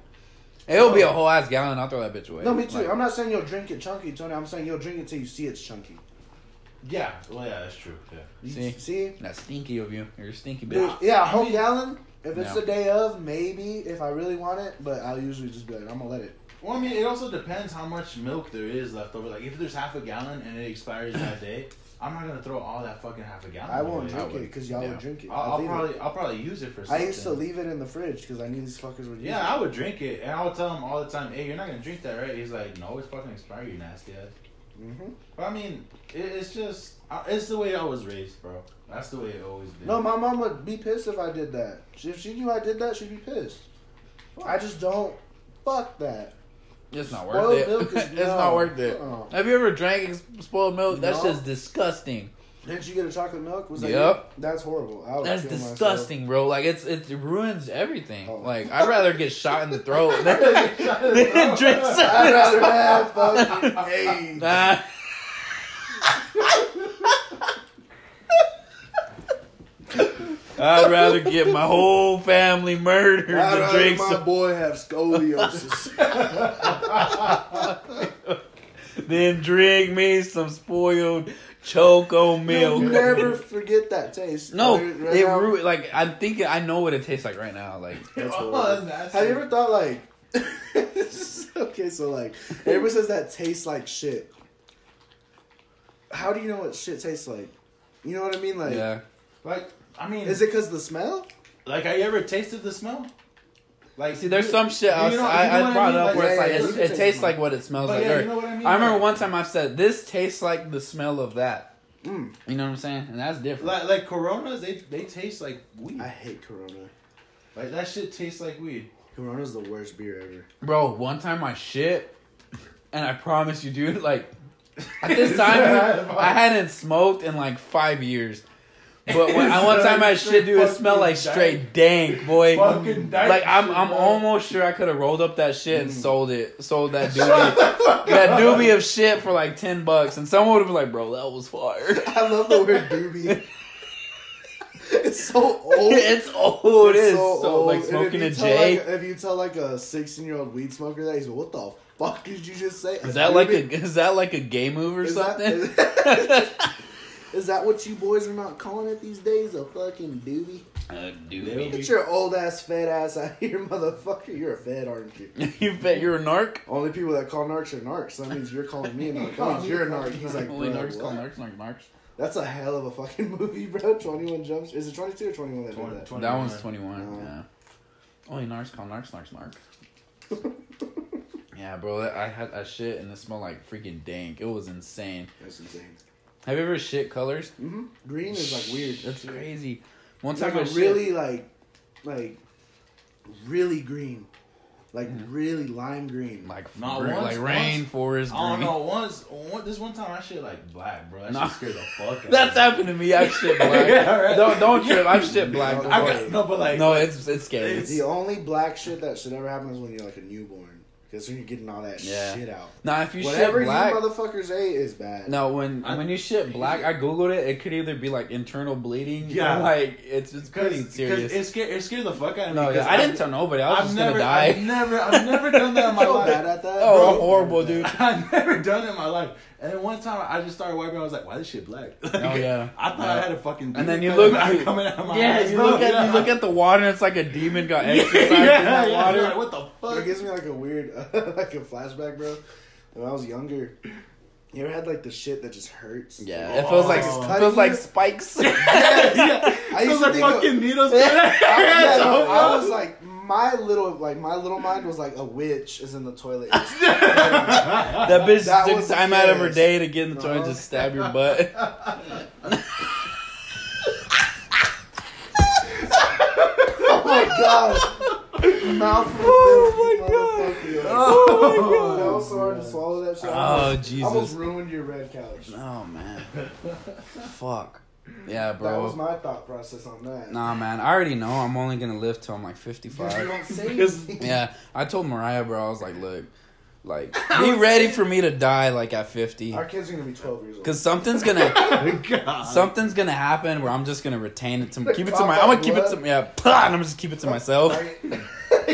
[0.67, 1.13] It'll be a oh.
[1.13, 1.79] whole ass gallon.
[1.79, 2.43] I'll throw that bitch away.
[2.43, 2.79] No, me too.
[2.79, 4.33] Like, I'm not saying you'll drink it chunky, Tony.
[4.33, 5.97] I'm saying you'll drink it till you see it's chunky.
[6.89, 7.95] Yeah, well, yeah, that's true.
[8.11, 8.51] Yeah.
[8.51, 8.71] See?
[8.71, 9.07] see?
[9.19, 10.07] That's stinky of you.
[10.17, 11.01] You're a stinky Dude, bitch.
[11.01, 11.99] yeah, a I whole mean- gallon.
[12.23, 12.59] If it's Yeah.
[12.59, 15.89] the day of, maybe if I really want it, but I'll usually just be like,
[15.89, 16.37] I'm gonna let it.
[16.61, 19.29] Well, I mean, it also depends how much milk there is left over.
[19.29, 21.67] Like, if there's half a gallon and it expires that day,
[21.99, 23.71] I'm not gonna throw all that fucking half a gallon.
[23.71, 24.89] I won't drink it because y'all Yeah.
[24.89, 25.31] would drink it.
[25.31, 25.69] I'll, I'll leave it.
[25.73, 26.85] probably, I'll probably use it for.
[26.91, 29.23] I used to leave it in the fridge because I knew these fuckers would use
[29.23, 29.57] Yeah, it.
[29.57, 31.67] I would drink it, and I would tell him all the time, "Hey, you're not
[31.67, 34.27] gonna drink that, right?" He's like, "No, it's fucking expired, you nasty ass."
[34.77, 36.93] hmm But I mean, it, it's just,
[37.27, 38.61] it's the way I was raised, bro.
[38.87, 39.87] That's the way it always been.
[39.87, 41.81] No, my mom would be pissed if I did that.
[41.95, 43.57] If she knew I did that, she'd be pissed.
[44.45, 45.15] I just don't.
[45.65, 46.33] Fuck that.
[46.91, 47.67] It's not Spoiled worth it.
[47.69, 48.37] milk is- it's no.
[48.37, 48.99] not worth it.
[48.99, 49.29] Uh-uh.
[49.35, 50.99] Have you ever drank spoiled milk?
[51.01, 52.29] That's just disgusting.
[52.65, 53.69] Didn't you get a chocolate milk?
[53.69, 54.33] Was that Yep.
[54.37, 54.41] you?
[54.41, 55.05] That's horrible.
[55.07, 55.69] I That's kill myself.
[55.71, 56.47] disgusting, bro.
[56.47, 58.27] Like it's it ruins everything.
[58.29, 58.35] Oh.
[58.37, 60.37] Like I'd rather get shot in the throat than,
[60.77, 63.11] Shot in the than drink I'd rather have
[63.73, 64.41] fucking AIDS.
[64.41, 64.79] Nah.
[70.59, 74.73] I'd rather get my whole family murdered I'd than rather drink my some, boy have
[74.73, 75.93] scoliosis.
[79.07, 81.31] than drink me some spoiled
[81.63, 82.81] choco milk.
[82.81, 84.53] You'll never forget that taste.
[84.53, 87.37] No, Right- right it now- ru- like I'm thinking I know what it tastes like
[87.37, 87.77] right now.
[87.77, 90.01] Like That's Oh, that's Have you ever thought like?
[91.55, 92.33] okay, so like
[92.65, 94.33] everyone says that tastes like shit.
[96.11, 97.49] How do you know what shit tastes like?
[98.05, 98.57] You know what I mean?
[98.57, 98.99] Like, yeah,
[99.43, 101.27] Like, I mean, is it because the smell?
[101.65, 103.07] like, have you ever tasted the smell?
[103.97, 105.73] Like, see, there's you- some shit I, you know- I, you know I what I
[105.73, 105.97] brought mean?
[106.01, 107.37] up Like, where it's yeah, like yeah, it's, you can it taste tastes the like
[107.39, 108.03] what it smells But like.
[108.05, 108.65] yeah, Or- you know what I mean?
[108.67, 111.73] I remember Like- one time I said this tastes like the smell of that.
[112.03, 112.33] Mm.
[112.47, 113.07] You know what I'm saying?
[113.09, 113.65] And that's different.
[113.65, 115.99] Like, like Coronas, they they taste like weed.
[115.99, 116.87] I hate Corona.
[117.55, 118.89] Like that shit tastes like weed.
[119.15, 120.45] Corona's the worst beer ever.
[120.61, 122.15] Bro, one time I shit,
[122.93, 124.31] and I promise you, dude, like
[125.01, 128.43] at this time I hadn't smoked in like five years.
[129.07, 132.57] But when I one time I shit, dude, it smelled like straight dank, boy.
[132.57, 133.97] Fucking dank Like I'm, shit, I'm bro.
[133.97, 135.93] almost sure I could have rolled up that shit and mm.
[135.93, 140.55] sold it, sold that doobie, that doobie of shit for like ten bucks, and someone
[140.55, 143.43] would have been like, "Bro, that was fire." I love the word doobie.
[144.91, 145.93] it's so old.
[145.93, 146.95] it's old.
[146.95, 147.67] It It's is so, old.
[147.67, 150.73] like smoking you a tell, Like, if you tell like a 16 year old weed
[150.73, 153.69] smoker that, he's like, "What the fuck did you just say?" Is that like a
[153.71, 156.73] is that like a gay move or Is that- something?
[157.33, 159.53] Is that what you boys are not calling it these days?
[159.53, 160.61] A fucking doobie?
[160.89, 161.71] A They'll doobie.
[161.71, 164.37] Get your old ass fed ass out here, motherfucker.
[164.37, 165.29] You're a fed, aren't you?
[165.59, 166.59] you bet you're a narc.
[166.67, 168.15] Only people that call narcs are narcs.
[168.17, 169.35] That means you're calling me a narc.
[169.35, 170.11] That means you're a narc.
[170.13, 171.19] He's like, Only bro, narcs call what?
[171.19, 171.83] narcs, narc, narcs.
[172.15, 173.95] That's a hell of a fucking movie, bro.
[173.99, 174.73] 21 Jumps.
[174.73, 176.05] Is it 22 or 21 that did that?
[176.07, 176.21] 20.
[176.21, 177.01] That one's 21.
[177.01, 177.19] Oh.
[177.23, 177.43] Yeah.
[178.29, 180.53] Only narcs call narcs, narcs, narcs.
[181.57, 182.09] yeah, bro.
[182.09, 184.41] I had that shit and it smelled like freaking dank.
[184.41, 185.27] It was insane.
[185.41, 185.83] That's insane.
[186.47, 187.49] Have you ever shit colors?
[187.51, 188.97] hmm Green is like weird.
[189.03, 189.83] That's crazy.
[190.21, 191.47] One It's time like I a shit- really like,
[192.05, 192.37] like,
[193.45, 194.25] really green,
[194.93, 195.25] like Mhm.
[195.27, 196.47] really lime green.
[196.47, 198.77] like Not green- once, like rainforest I don't know.
[198.77, 201.21] Once, one, this one time I shit like black, bro.
[201.23, 201.47] That Nah.
[201.49, 202.61] shit scared the fuck out That's me.
[202.61, 203.13] happened to me.
[203.13, 203.69] I shit black.
[203.87, 204.37] Yeah, right.
[204.37, 205.05] Don't don't trip.
[205.05, 205.75] I've shit black.
[205.75, 205.91] I before.
[205.93, 207.71] I got no, but like no, it's it's scary.
[207.71, 210.66] It's- the only black shit that should ever happen is when you're like a newborn,
[211.09, 212.35] because when you're getting all that Yeah.
[212.35, 212.69] shit out.
[212.83, 215.29] Now if you Whatever shit black, you motherfuckers ate is bad.
[215.29, 217.47] No, when I- when you shit black, I googled it.
[217.47, 219.59] It could either be like internal bleeding, Yeah.
[219.59, 221.31] or like it's it's pretty Cause, serious.
[221.31, 222.61] It scared, it scared the fuck out of me.
[222.61, 223.63] no, 'cause yeah, I didn't tell nobody.
[223.63, 224.45] I was I've just never, gonna die.
[224.47, 226.27] I've never, I've never done that in my so life.
[226.27, 226.79] bad at that.
[226.81, 227.09] Oh, bro.
[227.13, 227.85] I'm horrible, dude.
[227.99, 229.29] I've never done it in my life.
[229.59, 230.97] And then one time I just started wiping.
[230.99, 232.69] I was like, "Why this shit black?" Like, Oh, yeah.
[232.77, 233.13] I thought Yeah.
[233.13, 233.75] I had a fucking.
[233.75, 235.93] And then you look- out- you- coming out of my yeah, eyes, you look at
[235.93, 236.05] Yeah.
[236.05, 238.65] you look at the water, and it's like a demon got yeah, exercised yeah, in
[238.65, 239.03] that yeah.
[239.05, 239.21] water.
[239.23, 239.97] Like, what the fuck?
[239.97, 242.37] It gives me like a weird, like a flashback, bro.
[242.93, 243.77] When I was younger,
[244.53, 246.19] you ever had like the shit that just hurts?
[246.19, 247.23] Yeah, it feels like Oh.
[247.33, 248.37] it feels like spikes.
[248.39, 248.53] yeah,
[249.75, 250.93] I used Those to are think of- fucking needles.
[250.93, 252.96] I, yeah, no, so I was like
[253.27, 256.49] my little like my little mind was like a witch is in the toilet.
[258.07, 260.37] That bitch That took was- time out of her day to get in the toilet
[260.37, 261.51] and just stab your butt.
[266.79, 267.75] oh my god.
[268.77, 270.55] Mouth oh, oh my God.
[270.89, 271.99] Oh my God.
[271.99, 273.29] That was so hard to swallow that shit.
[273.29, 274.05] Oh, Almost- Jesus.
[274.05, 275.49] Almost ruined your red couch.
[275.55, 276.21] Oh man.
[277.37, 277.81] Fuck.
[278.27, 278.71] Yeah, bro.
[278.71, 280.31] That was my thought process on that.
[280.31, 280.79] Nah, man.
[280.81, 281.31] I already know.
[281.31, 283.27] I'm only gonna live till I'm like Because you 55.
[283.27, 285.65] don't say Yeah, I told Mariah, bro.
[285.65, 286.25] I was like, look,
[286.83, 289.53] like, be ready for me to die like at 50.
[289.53, 290.65] Our kids are gonna be 12 years old.
[290.65, 291.51] Cause something's gonna
[292.09, 292.43] God.
[292.43, 295.39] something's gonna happen where I'm just gonna retain it to Like keep it to my.
[295.39, 295.99] I'm gonna keep it blood.
[296.01, 297.77] to yeah, and I'm just keep it to myself.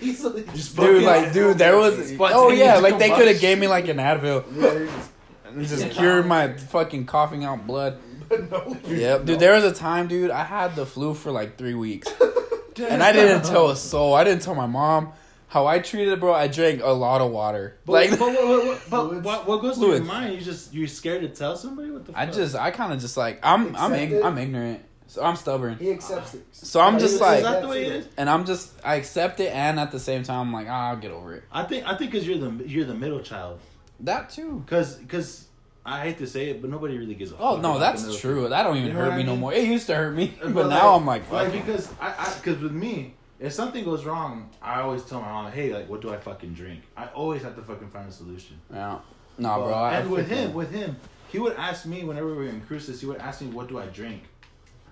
[0.00, 0.44] Easily.
[0.54, 2.12] Just Dude, like, dude, there was.
[2.20, 5.10] Oh yeah, like they could have gave me like an Advil Yeah, just-
[5.46, 7.98] and just cured my fucking coughing out blood.
[8.30, 8.76] But no.
[8.86, 9.38] Yep, dude.
[9.40, 10.30] There was a time, dude.
[10.30, 12.08] I had the flu for like three weeks,
[12.78, 14.14] and I didn't tell a soul.
[14.14, 15.12] I didn't tell my mom
[15.48, 16.32] how I treated it, bro.
[16.32, 17.76] I drank a lot of water.
[17.84, 20.32] But, Like, but, what, what, what, but what, what goes through your mind?
[20.34, 22.12] You just you're scared to tell somebody what the.
[22.12, 22.20] Fuck?
[22.22, 24.84] I just, I kind of just like, I'm, I'm, ig- I'm ignorant.
[25.08, 25.76] So I'm stubborn.
[25.76, 26.44] He accepts it.
[26.52, 28.08] So I'm Like, just is- like- is that the way it is?
[28.16, 30.96] And I'm just, I accept it, and at the same time, I'm like, ah, I'll
[30.98, 31.42] get over it.
[31.50, 33.58] I think I think because you're the you're the middle child.
[33.98, 34.62] That too.
[34.64, 35.46] Because because
[35.84, 37.36] I hate to say it, but nobody really gives a.
[37.38, 38.48] Oh fuck no, about that's the true.
[38.48, 39.52] That don't even You know hurt what I me no more.
[39.54, 41.54] It used to hurt me, but, But now like- I'm like, Like fuck.
[41.54, 41.66] it.
[41.66, 45.72] because I because with me, if something goes wrong, I always tell my mom, "Hey,
[45.72, 48.60] like, what do I fucking drink?" I always have to fucking find a solution.
[48.72, 48.98] yeah.
[49.38, 49.74] Nah, But- bro.
[49.74, 50.96] I, and with think- him, with him,
[51.28, 53.00] he would ask me whenever we were in cruises.
[53.00, 54.24] He would ask me, "What do I drink?"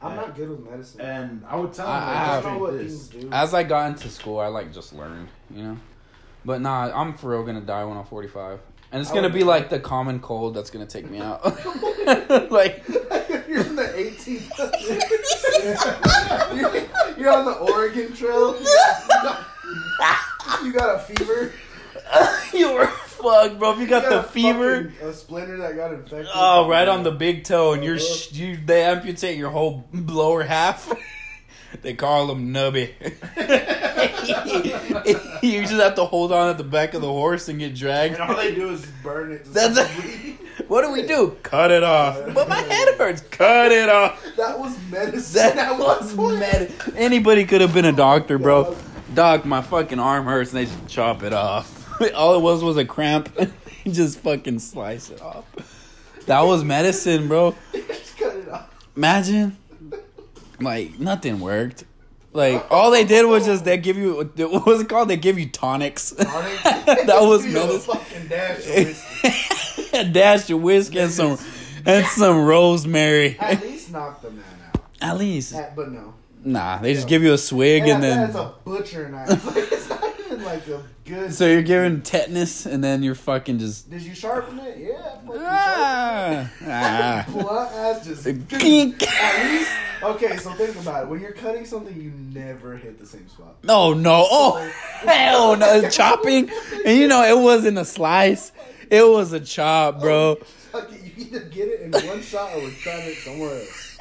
[0.01, 1.01] I'm not good with medicine.
[1.01, 3.25] And I would tell him, I- like, I I "Just know drink what this." things
[3.25, 3.29] do.
[3.33, 5.77] as I got into school, I like just learned, you know.
[6.45, 8.61] But nah, I'm for real gonna die when I'm 45,
[8.93, 11.45] and it's I gonna be like the common cold that's gonna take me out.
[12.51, 12.83] like,
[13.49, 14.51] you're in the 18th.
[16.57, 18.57] you're, you're on the Oregon Trail.
[20.65, 21.53] You got a fever.
[22.55, 23.73] you were fucked, bro.
[23.75, 24.91] If you got You the a fever.
[24.91, 26.27] fucking- A splinter that got infected.
[26.35, 28.05] Oh, right on the big toe, and you're Uh-huh.
[28.15, 28.57] sh- you.
[28.65, 30.91] They amputate your whole lower half.
[31.83, 32.91] They call them nubby.
[35.43, 38.15] you just have to hold on at the back of the horse and get dragged.
[38.15, 39.45] And all they do is burn it.
[39.47, 41.37] That's some a- What do we do?
[41.43, 42.19] Cut it off.
[42.35, 43.23] But my head hurts.
[43.23, 44.23] Cut it off.
[44.37, 45.57] That was medicine.
[45.57, 46.73] That was mad.
[46.97, 48.77] Anybody could have been a doctor, bro.
[49.15, 51.75] Doc, my fucking arm hurts, and they just chop it off.
[52.15, 53.37] All it was was a cramp.
[53.87, 55.47] Just fucking slice it off.
[56.27, 57.55] That was medicine, bro.
[57.73, 58.69] Just cut it off.
[58.95, 59.57] Imagine,
[60.61, 61.85] like nothing worked.
[62.33, 65.09] Like all they did was just they give you what was it called?
[65.09, 66.13] They give you tonics.
[66.13, 66.63] Tonic.
[66.63, 67.95] that was medicine.
[67.95, 69.97] Fucking dash of whiskey.
[69.99, 71.39] A dash of whiskey and some
[71.87, 73.37] and some rosemary.
[73.39, 74.45] At least knock the man
[74.75, 74.83] out.
[75.01, 76.13] At least, At- but no.
[76.45, 76.79] nah.
[76.79, 78.19] They just give you a swig Yeah, and then.
[78.19, 79.29] that's a butcher knife.
[80.49, 81.35] Like, it's not even like a good.
[81.35, 84.79] So you're giving tetanus, and then you're fucking just Did you sharpen it?
[84.79, 85.17] Yeah.
[85.31, 87.27] Ah, ah.
[87.33, 88.25] Blunt ass just.
[88.49, 89.03] Kink.
[89.03, 89.71] At least.
[90.03, 91.09] Okay, so think about it.
[91.09, 93.57] When you're cutting something, you never hit the same spot.
[93.65, 96.51] No, no, oh hell no, chopping,
[96.87, 98.53] and you know it wasn't a slice,
[98.91, 100.37] it was a chop, bro.
[100.37, 103.99] Fuck it, you either get it in one shot or return it somewhere else.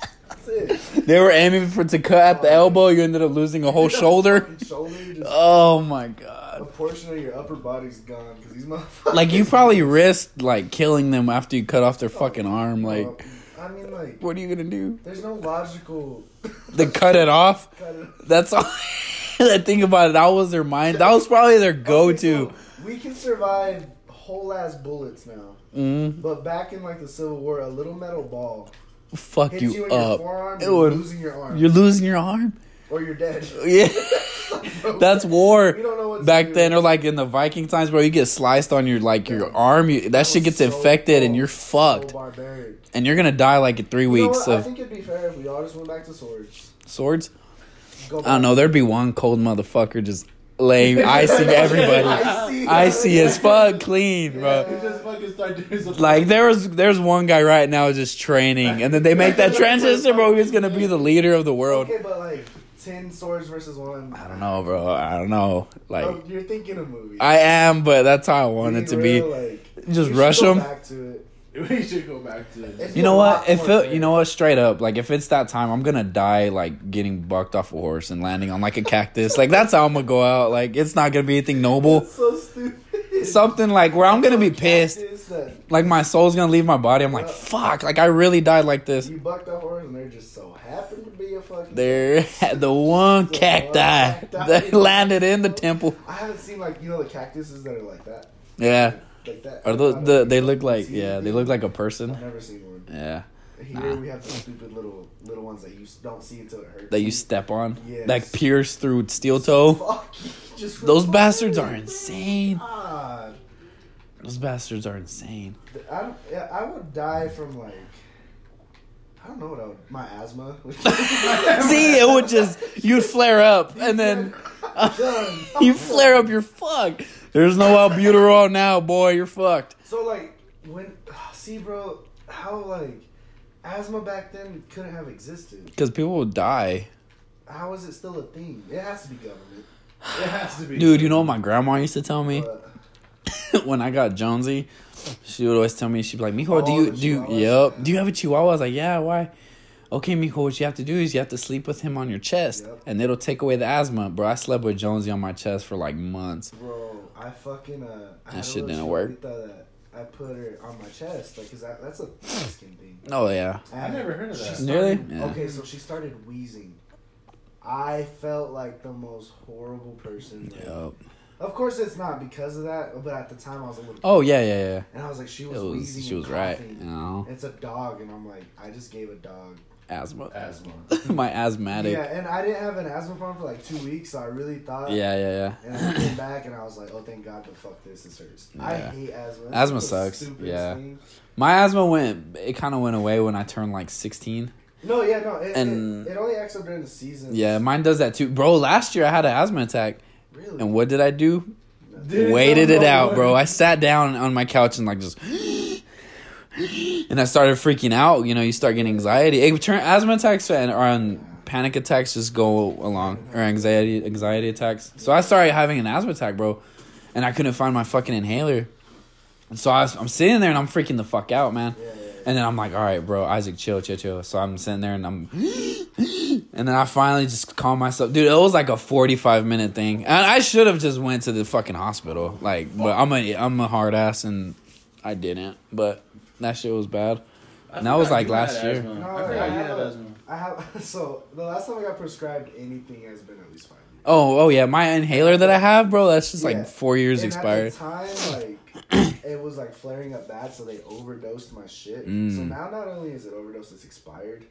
[0.95, 2.87] They were aiming for to cut at the elbow.
[2.87, 4.47] You ended up losing a whole shoulder.
[4.65, 6.36] Shoulder, Oh my god!
[6.77, 9.13] Portion of your upper body's gone because these motherfuckers.
[9.13, 12.83] Like you probably risked like killing them after you cut off their fucking arm.
[12.83, 13.25] Like,
[13.59, 14.99] I mean, like, what are you gonna do?
[15.03, 16.23] there's no logical.
[16.69, 17.75] They cut it off.
[17.79, 18.63] cut it- That's all.
[19.39, 20.13] I think about it.
[20.13, 20.97] That was their mind.
[20.97, 22.35] That was probably their go-to.
[22.47, 27.07] Okay, so we can survive whole ass bullets now, Mm, but back in like the
[27.07, 28.69] Civil War, a little metal ball
[29.15, 30.19] fuck you, you your up.
[30.19, 32.53] forearm, It you're would- losing your arm, You're losing your arm.
[32.89, 33.47] or you're dead.
[33.65, 33.87] Yeah.
[34.99, 37.89] That's war We don't know what to back then, or like in the Viking times,
[37.89, 37.99] bro.
[38.01, 41.35] You get sliced on your like your arm, you, that shit gets so infected, and
[41.35, 42.75] you're so fucked, barbaric.
[42.93, 44.59] and you're gonna die like in three You weeks what?
[44.59, 46.71] I think it'd be fair if we all just went back to swords.
[46.85, 47.29] swords.
[48.09, 48.55] I don't know.
[48.55, 50.27] There'd be one cold motherfucker just
[50.59, 52.67] laying icing everybody, Icy.
[52.67, 54.65] icy as fuck, clean, bro.
[54.69, 55.93] You just fucking start doing some.
[55.95, 59.55] Like there was, there's one guy right now just training, and then they make that
[59.55, 60.33] transition, bro.
[60.35, 61.89] He's gonna be the leader of the world.
[61.89, 62.45] Okay, but like
[62.87, 64.13] ten swords versus one.
[64.13, 64.87] I don't know, bro.
[64.87, 65.67] I don't know.
[65.89, 67.19] Like Oh, you're thinking a movie.
[67.19, 69.21] I am, but that's how I want it to be.
[69.21, 70.59] Like, Just we rush them.
[70.59, 71.23] Back to it.
[71.69, 73.37] We should go back to It's You know what?
[73.37, 76.03] lot If it, you know what, straight up, like if it's that time, I'm gonna
[76.03, 79.39] die like getting bucked off a horse and landing on like a cactus.
[79.39, 80.51] like that's how I'm gonna go out.
[80.51, 82.01] Like it's not gonna be anything noble.
[82.01, 83.25] That's so stupid.
[83.25, 84.99] Something like where I'm gonna be pissed.
[85.71, 87.03] Like my soul's gonna leave my body.
[87.03, 87.81] I'm like, fuck.
[87.81, 89.09] Like I really died like this.
[89.09, 91.75] You bucked off horse and they're just so happen to be a fucking.
[91.75, 92.21] There,
[92.53, 94.27] the one cacti one cacti.
[94.47, 95.95] that landed in the temple.
[96.07, 98.27] I haven't seen like you know the cactuses that are like that.
[98.57, 98.95] Yeah,
[99.25, 99.61] Like that.
[99.65, 102.11] or I the, the they look like yeah they look like a I've person.
[102.11, 102.83] never seen one.
[102.89, 103.23] Yeah,
[103.63, 103.95] Here Nah.
[103.95, 106.89] we have the stupid little little ones that you don't see until it hurts.
[106.91, 108.07] that you step on, Yes.
[108.07, 109.73] like pierce through steel toe.
[109.75, 112.57] Fuck you, just Those bastards are insane.
[112.57, 113.35] God.
[114.23, 115.55] Those bastards are insane.
[115.91, 116.09] I
[116.51, 117.75] I would die from like
[119.27, 120.55] I don't know what I would my asthma.
[121.63, 124.33] See, it would just you'd flare up and then
[124.73, 125.39] Done.
[125.61, 126.29] you flare up.
[126.29, 127.03] You're fucked.
[127.33, 129.11] There's no albuterol now, boy.
[129.11, 129.75] You're fucked.
[129.83, 130.33] So like
[130.65, 130.93] when
[131.33, 131.99] see bro
[132.29, 133.01] how like
[133.65, 135.65] asthma back then couldn't have existed.
[135.65, 136.87] Because people would die.
[137.47, 138.63] How is it still a thing?
[138.71, 139.65] It has to be government.
[140.21, 140.77] It has to be.
[140.77, 142.45] Dude, you know what my grandma used to tell me
[143.65, 144.69] when I got Jonesy?
[145.23, 147.75] She would always tell me, she'd be like, Mijo, do you do you, yep.
[147.83, 148.47] Do you have a chihuahua?
[148.49, 149.29] I was like, Yeah, why?
[149.91, 152.09] Okay, Mijo, what you have to do is you have to sleep with him on
[152.09, 152.81] your chest Yep.
[152.87, 154.09] and it'll take away the asthma.
[154.09, 156.51] Bro, I slept with Jonesy on my chest for like months.
[156.51, 159.21] bro, I fucking uh I That had a shit little didn't work.
[159.21, 162.07] That I put her on my chest, like, cause that, that's a
[162.49, 162.99] skin thing.
[163.11, 163.59] Oh yeah.
[163.73, 164.73] And never heard of she that.
[164.73, 164.99] Really?
[165.09, 165.25] Yeah.
[165.25, 166.75] Okay, so she started wheezing.
[167.65, 170.49] I felt like the most horrible person.
[170.53, 170.93] like- Yep.
[171.39, 173.99] Of course, it's not because of that, but at the time I was a little.
[174.03, 174.83] Oh yeah, yeah, yeah.
[174.93, 176.03] And I was like, she was, was wheezing.
[176.03, 176.57] she was right.
[176.57, 176.77] coughing.
[176.79, 177.27] You know.
[177.29, 179.57] It's a dog, and I'm like, I just gave a dog
[179.89, 180.29] Asthma.
[180.35, 180.73] asthma.
[181.13, 181.93] my asthmatic.
[181.93, 184.59] Yeah, and I didn't have an asthma problem for like two weeks, so I really
[184.59, 184.91] thought.
[184.91, 185.31] Yeah, yeah,
[185.63, 185.75] yeah.
[185.75, 185.87] And.
[185.87, 188.49] I came back and I was like, oh, thank God, but fuck this, this hurts.
[188.59, 189.45] I hate asthma.
[189.45, 190.73] It's Asthma sucks, yeah.
[190.73, 190.99] thing.
[191.35, 192.35] My asthma went.
[192.37, 194.51] It kind of went away when I turned like 16.
[194.83, 195.35] No, yeah, no.
[195.37, 197.33] It, And- it, it only acts up during the season.
[197.33, 198.55] Yeah, mine does that too, bro.
[198.55, 199.99] Last year I had an asthma attack,
[200.37, 200.59] Really?
[200.59, 201.43] and what did I do?
[202.07, 203.33] Dude, Waited it out, bro.
[203.35, 208.23] I sat down on my couch and like just, and I started freaking out.
[208.23, 209.41] You know, you start getting anxiety.
[209.43, 214.93] Asthma attacks and or on panic attacks just go along or anxiety anxiety attacks.
[214.97, 216.61] So I started having an asthma attack, bro,
[217.15, 218.67] and I couldn't find my fucking inhaler.
[219.49, 221.75] And so I was, I'm sitting there and I'm freaking the fuck out, man.
[221.79, 221.89] Yeah.
[222.27, 224.21] And then I'm like, all right, bro, Isaac, chill, chill, chill.
[224.21, 228.27] So I'm sitting there and I'm, and then I finally just calm myself, dude.
[228.27, 231.45] It was like a 45 minute thing, and I should have just went to the
[231.45, 234.55] fucking hospital, like, but I'm a I'm a hard ass and
[235.05, 236.03] I didn't, but
[236.41, 237.21] that shit was bad.
[237.71, 238.75] I And that was like last had year.
[238.81, 238.95] asthma.
[238.95, 240.05] No, I I forgot have had asthma.
[240.27, 243.77] I have so the last time I got prescribed anything has been at least five
[243.77, 244.03] years.
[244.05, 246.49] Oh, oh yeah, my inhaler that I have, bro, that's just Yeah.
[246.49, 247.67] like four years and expired.
[247.67, 252.05] At the time, like it was like flaring up bad, so they overdosed my shit.
[252.05, 252.49] So Mm.
[252.49, 254.45] now not only is it overdosed, it's expired.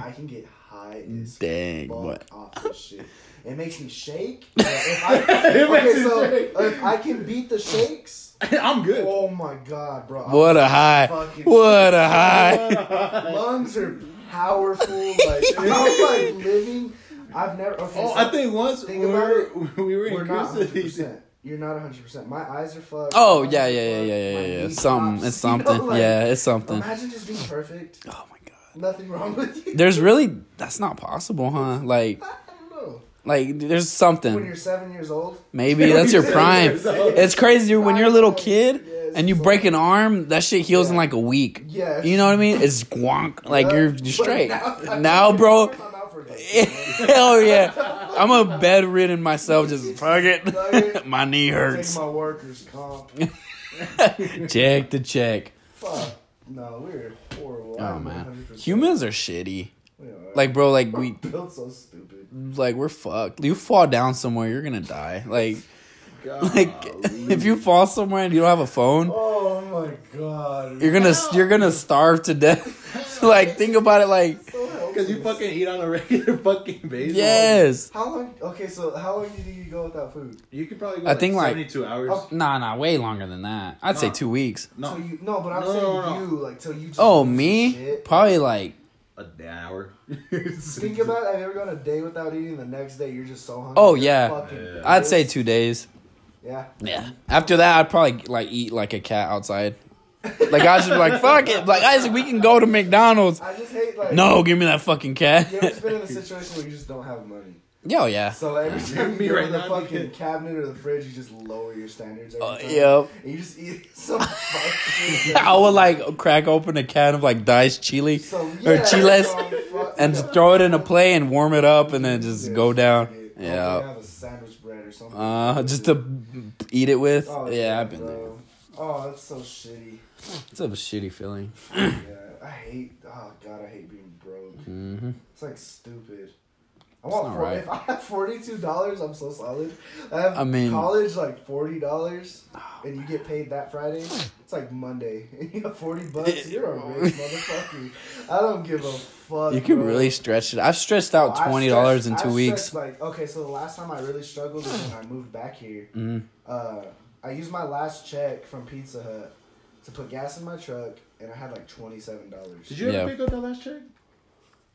[0.00, 2.24] I can get high as Dang, fuck what?
[2.32, 3.06] off this shit.
[3.44, 4.46] It makes me shake.
[4.58, 6.52] Uh, if I, It okay, makes so shake.
[6.58, 9.04] if I can beat the shakes, I'm good.
[9.06, 10.24] oh my god, bro!
[10.24, 11.06] I'm What a high!
[11.44, 13.32] What a high!
[13.32, 14.00] Lungs are
[14.30, 15.08] powerful.
[15.26, 16.92] Like I'm like living.
[17.34, 17.74] I've never.
[17.80, 20.26] Okay, Oh, so I think once think we about were, it, we were we're in
[20.28, 20.68] not Cruise 100.
[20.68, 20.82] City.
[20.82, 22.02] percent You're not 100.
[22.02, 23.14] percent My eyes are fucked.
[23.16, 24.68] Oh yeah, yeah, yeah, yeah, yeah, yeah.
[24.68, 25.86] Something, it's something.
[25.86, 26.76] like, Yeah, it's something.
[26.76, 28.00] Imagine just being perfect.
[28.08, 28.56] Oh my god.
[28.76, 29.74] Nothing wrong with you.
[29.74, 31.78] There's really that's not possible, huh?
[31.78, 33.02] Like, I don't know.
[33.24, 34.34] like there's something.
[34.34, 35.40] When you're seven years old.
[35.52, 36.78] Maybe that's your prime.
[36.84, 40.28] It's crazy when you're a little kid Yes, and you break an arm.
[40.28, 41.64] That shit heals in like a week.
[41.68, 42.02] Yeah.
[42.02, 42.60] You know what I mean?
[42.60, 43.48] It's guonk.
[43.48, 43.72] Like Yeah.
[43.76, 44.50] you're, you're straight.
[44.50, 45.70] now- Now, bro.
[45.70, 46.68] I'm out for days,
[46.98, 47.89] Hell yeah.
[48.20, 49.68] I'm a bedridden myself.
[49.68, 51.06] Just fuck it.
[51.06, 51.96] my knee Take hurts.
[51.96, 53.10] my workers comp.
[54.48, 55.52] check the check.
[55.74, 56.12] Fuck.
[56.48, 57.76] No, we're horrible.
[57.78, 58.58] Oh man, 100%.
[58.58, 59.68] humans are shitty.
[59.98, 60.12] We are.
[60.34, 62.58] Like bro, like We're built so stupid.
[62.58, 63.42] like we're fucked.
[63.44, 65.24] You fall down somewhere, you're gonna die.
[65.26, 65.58] Like,
[66.24, 66.72] like
[67.30, 70.82] if you fall somewhere and you don't have a phone, Oh my god.
[70.82, 73.22] you're gonna you're gonna starve to death.
[73.22, 74.06] like think about it.
[74.08, 74.66] Like So.
[75.00, 77.16] Because you fucking eat on a regular fucking basis.
[77.16, 77.90] yes.
[77.90, 78.34] How long?
[78.40, 80.40] Okay, so how long did you go without food?
[80.50, 82.10] You could probably go I like think, like- 72 hours.
[82.12, 83.78] Oh, Nah, nah, way longer than that.
[83.82, 84.12] I'd say No.
[84.14, 84.68] two weeks.
[84.76, 86.20] no, So you, no, but I'm No, saying no, no, no.
[86.30, 86.88] you, like, till you.
[86.88, 87.72] Just Oh, lose me?
[87.72, 88.04] shit.
[88.04, 88.74] Probably like
[89.16, 89.90] a an hour.
[90.30, 91.30] Think about it.
[91.32, 92.56] Have you ever gone a day without eating?
[92.56, 93.74] The next day, you're just so hungry.
[93.76, 94.28] Oh, you're yeah.
[94.28, 94.82] fucking Yeah.
[94.84, 95.86] I'd say two days.
[96.44, 96.64] Yeah.
[96.80, 97.10] Yeah.
[97.28, 99.74] After that, I'd probably like eat like a cat outside.
[100.22, 101.66] Like I should be like fuck it.
[101.66, 103.40] Like Isaac, we can go to McDonald's.
[103.40, 104.12] I just hate like.
[104.12, 105.50] No, give me that fucking cat.
[105.50, 107.54] You ever been in a situation where you just don't have money?
[107.86, 108.30] Yo, yeah.
[108.32, 110.12] So every time you Me go right to the fucking nigga.
[110.12, 112.34] cabinet or the fridge, you just lower your standards.
[112.34, 112.70] Every Uh, time.
[112.70, 113.10] yep.
[113.22, 114.20] And you just eat some.
[115.36, 119.28] I would like crack open a can of like diced chili So, or yeah, chiles
[119.30, 122.20] some fuck- and just throw it in a plate and warm it up and then
[122.20, 123.08] just Yeah, go down.
[123.38, 123.80] Yeah.
[123.82, 125.18] Have a sandwich bread or something.
[125.18, 126.04] Uh, just to
[126.70, 127.28] eat it with.
[127.30, 128.08] Oh, yeah, I've been bro.
[128.08, 128.29] there.
[128.82, 129.98] Oh, that's so shitty.
[130.50, 131.52] It's a shitty feeling.
[131.76, 131.92] Yeah.
[132.42, 132.92] I hate.
[133.06, 134.56] Oh god, I hate being broke.
[134.62, 135.10] Mm-hmm.
[135.34, 136.30] It's like stupid.
[137.04, 137.58] I want not four, right.
[137.58, 139.74] if I have forty two dollars, I'm so solid.
[140.10, 142.44] I have I mean- college like forty dollars,
[142.84, 144.00] and you get paid that Friday.
[144.00, 146.48] It's like Monday, and you have forty bucks.
[146.48, 147.90] You're a rich motherfucker.
[148.30, 149.52] I don't give a fuck.
[149.54, 149.84] You can bro.
[149.86, 150.58] really stretch it.
[150.60, 152.74] I've stretched out twenty dollars in stretched- two I've weeks.
[152.74, 155.88] Like okay, so the last time I really struggled is when I moved back here.
[155.92, 156.82] hmm Uh,
[157.22, 159.36] I used my last check from Pizza Hut
[159.84, 162.68] to put gas in my truck, and I had like twenty seven dollars.
[162.68, 163.06] Did you ever Yeah.
[163.06, 163.80] pick up that last check?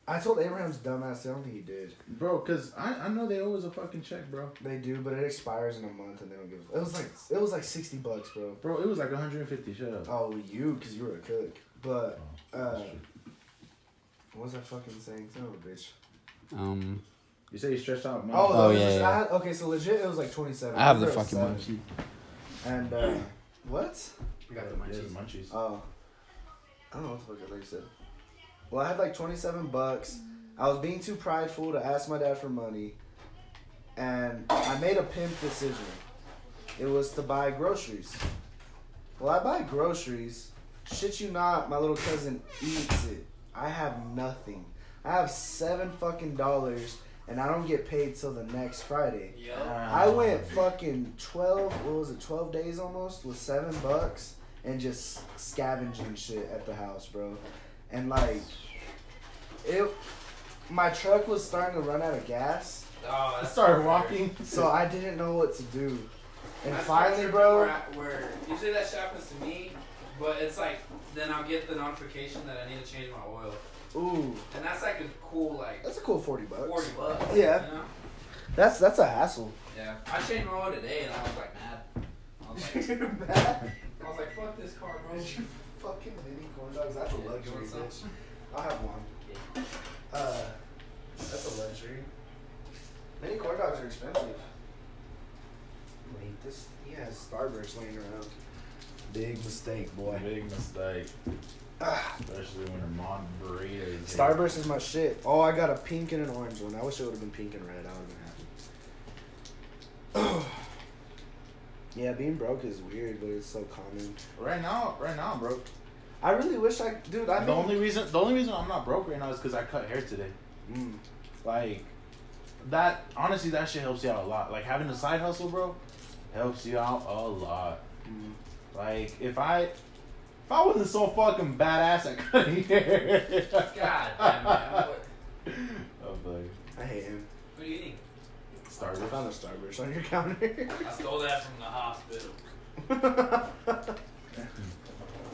[0.07, 1.25] I told Abraham's dumbass.
[1.25, 1.91] I don't think he did.
[2.07, 4.51] Bro, cause I, I know they owe us a fucking check, bro.
[4.61, 6.59] They do, but it expires in a month, and they don't give.
[6.59, 8.51] It was like it was like sixty bucks, bro.
[8.61, 9.73] Bro, it was like 150.
[9.73, 10.07] Shut up.
[10.07, 11.57] Oh, you, because you were a cook.
[11.81, 12.19] But
[12.53, 12.99] Oh, uh, that's true.
[14.33, 15.29] what was I fucking saying?
[15.33, 15.87] Son of a bitch.
[16.55, 17.01] Um,
[17.51, 18.27] you say you stretched out.
[18.27, 18.35] Man.
[18.35, 19.09] Oh, Oh, that was yeah, just- yeah.
[19.09, 20.77] I had, okay, so legit, it was like twenty seven.
[20.77, 21.79] I have the fucking munchie.
[22.65, 23.13] And uh,
[23.67, 24.09] what?
[24.49, 25.09] You got the Yeah, munchies.
[25.09, 25.47] munchies.
[25.53, 25.81] Oh,
[26.91, 27.83] I don't know what the fuck I thought said.
[28.71, 30.19] Well, I had like twenty seven bucks.
[30.57, 32.93] I was being too prideful to ask my dad for money,
[33.97, 35.75] and I made a pimp decision.
[36.79, 38.15] It was to buy groceries.
[39.19, 40.51] Well, I buy groceries.
[40.91, 43.25] Shit you not, my little cousin eats it.
[43.55, 44.65] I have nothing.
[45.03, 46.97] I have seven fucking dollars,
[47.27, 49.33] and I don't get paid till the next Friday.
[49.67, 51.71] I went fucking twelve.
[51.85, 52.19] What was it?
[52.21, 57.37] Twelve days almost with seven bucks and just scavenging shit at the house, bro.
[57.91, 58.41] And like,
[59.65, 59.89] it.
[60.69, 64.35] My truck was starting to run out of gas, Oh, I that's started walking.
[64.43, 65.89] so I didn't know what to do.
[66.65, 67.59] And That's finally, bro.
[67.59, 69.71] Where, I- where usually that shit happens to me,
[70.19, 70.77] but it's like
[71.13, 73.53] then I'll get the notification that I need to change my oil,
[73.95, 76.67] Ooh, and that's like a cool like that's a cool forty bucks.
[76.67, 77.35] forty bucks.
[77.35, 77.65] Yeah.
[77.65, 77.81] You know?
[78.55, 79.51] That's that's a hassle.
[79.77, 79.95] Yeah.
[80.11, 82.05] I changed my oil today, and I was like mad.
[82.47, 83.71] I was like, You're mad.
[84.03, 85.17] I was like, fuck this car, bro.
[85.17, 85.45] Did you
[85.79, 86.95] fucking mini corn dogs?
[86.95, 88.03] That's a luxury, bitch.
[88.55, 89.65] I'll have one.
[90.13, 90.41] Uh,
[91.17, 91.97] that's a luxury.
[93.21, 94.35] Mini corn dogs are expensive.
[96.19, 98.27] Wait, this he has Starburst laying around.
[99.13, 100.19] Big mistake, boy.
[100.23, 101.07] Big mistake.
[101.81, 103.69] Ah, Especially when your mom burritos.
[103.69, 104.05] hit.
[104.05, 105.21] Starburst is my shit.
[105.25, 106.73] Oh, I got a pink and an orange one.
[106.75, 107.85] I wish it would have been pink and red.
[107.85, 108.07] I would have
[110.13, 110.45] been happy.
[111.95, 114.15] yeah, being broke is weird, but it's so common.
[114.39, 115.59] Right now, right now, bro.
[116.23, 117.29] I really wish I, dude.
[117.29, 119.53] I the mean, only reason, the only reason I'm not broke right now is because
[119.53, 120.29] I cut hair today.
[120.71, 120.93] Mm.
[121.43, 121.83] Like
[122.69, 123.03] that.
[123.17, 124.51] Honestly, that shit helps you out a lot.
[124.51, 125.75] Like having a side hustle, bro,
[126.33, 127.81] helps you out a lot.
[128.07, 128.31] Mm.
[128.75, 129.69] Like if I,
[130.45, 133.25] if I wasn't so fucking badass at cutting hair.
[133.51, 134.87] God damn man.
[134.87, 135.05] What,
[135.47, 137.25] I'm I hate him.
[137.55, 137.97] what are you eating?
[138.65, 139.09] I Starburst.
[139.09, 140.69] found a Starburst on your counter.
[140.87, 142.31] I stole that from the hospital.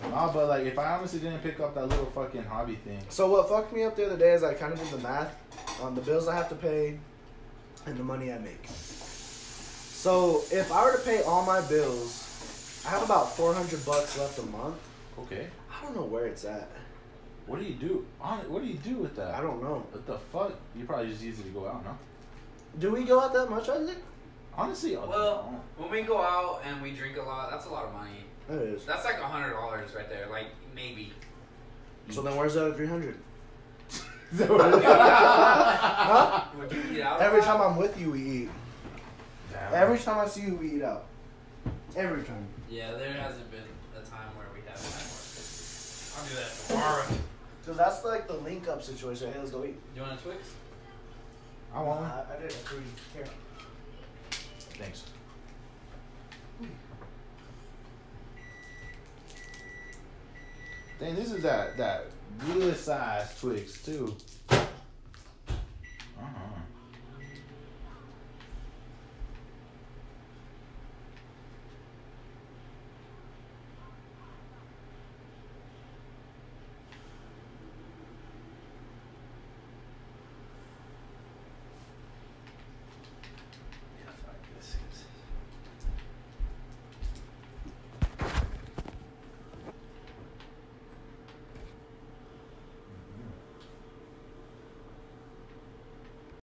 [0.09, 3.29] Nah, but like if I honestly didn't pick up that little fucking hobby thing, so
[3.29, 5.35] what fucked me up the other day is I kind of did the math
[5.81, 6.97] on the bills I have to pay
[7.85, 8.65] and the money I make.
[8.67, 14.17] So if I were to pay all my bills, I have about four hundred bucks
[14.17, 14.75] left a month.
[15.21, 15.47] Okay.
[15.71, 16.69] I don't know where it's at.
[17.47, 18.05] What do you do?
[18.19, 19.33] Hon- What do you do with that?
[19.35, 19.83] I don't know.
[19.91, 20.53] What the fuck?
[20.75, 21.97] You probably just use it to go out, no?
[22.79, 23.97] Do we go out that much, Isaac?
[24.55, 27.85] Honestly, I'll- Well, when we go out and we drink a lot, that's a lot
[27.85, 28.25] of money.
[28.47, 28.85] That is.
[28.85, 31.13] That's like a hundred dollars right there, like maybe.
[32.09, 33.15] So then where's the other three hundred?
[34.37, 36.45] huh?
[36.57, 37.21] Would you eat out?
[37.21, 38.49] a Every time I'm with you, we eat.
[39.51, 39.73] Damn.
[39.73, 41.05] Every time I see you, we eat out.
[41.95, 42.45] Every time.
[42.69, 43.63] Yeah, there hasn't been
[46.21, 47.03] I'll do that tomorrow.
[47.65, 49.31] Cause that's like the link up situation.
[49.31, 49.75] Hey, let's go eat.
[49.95, 50.53] You want a Twix?
[51.73, 52.09] I want one.
[52.09, 52.83] Uh, I didn't agree.
[53.13, 53.25] Here.
[54.77, 55.03] Thanks.
[60.99, 62.05] Dang, this is that that
[62.53, 64.15] good size Twix too.
[64.49, 64.57] Uh
[66.19, 66.27] huh.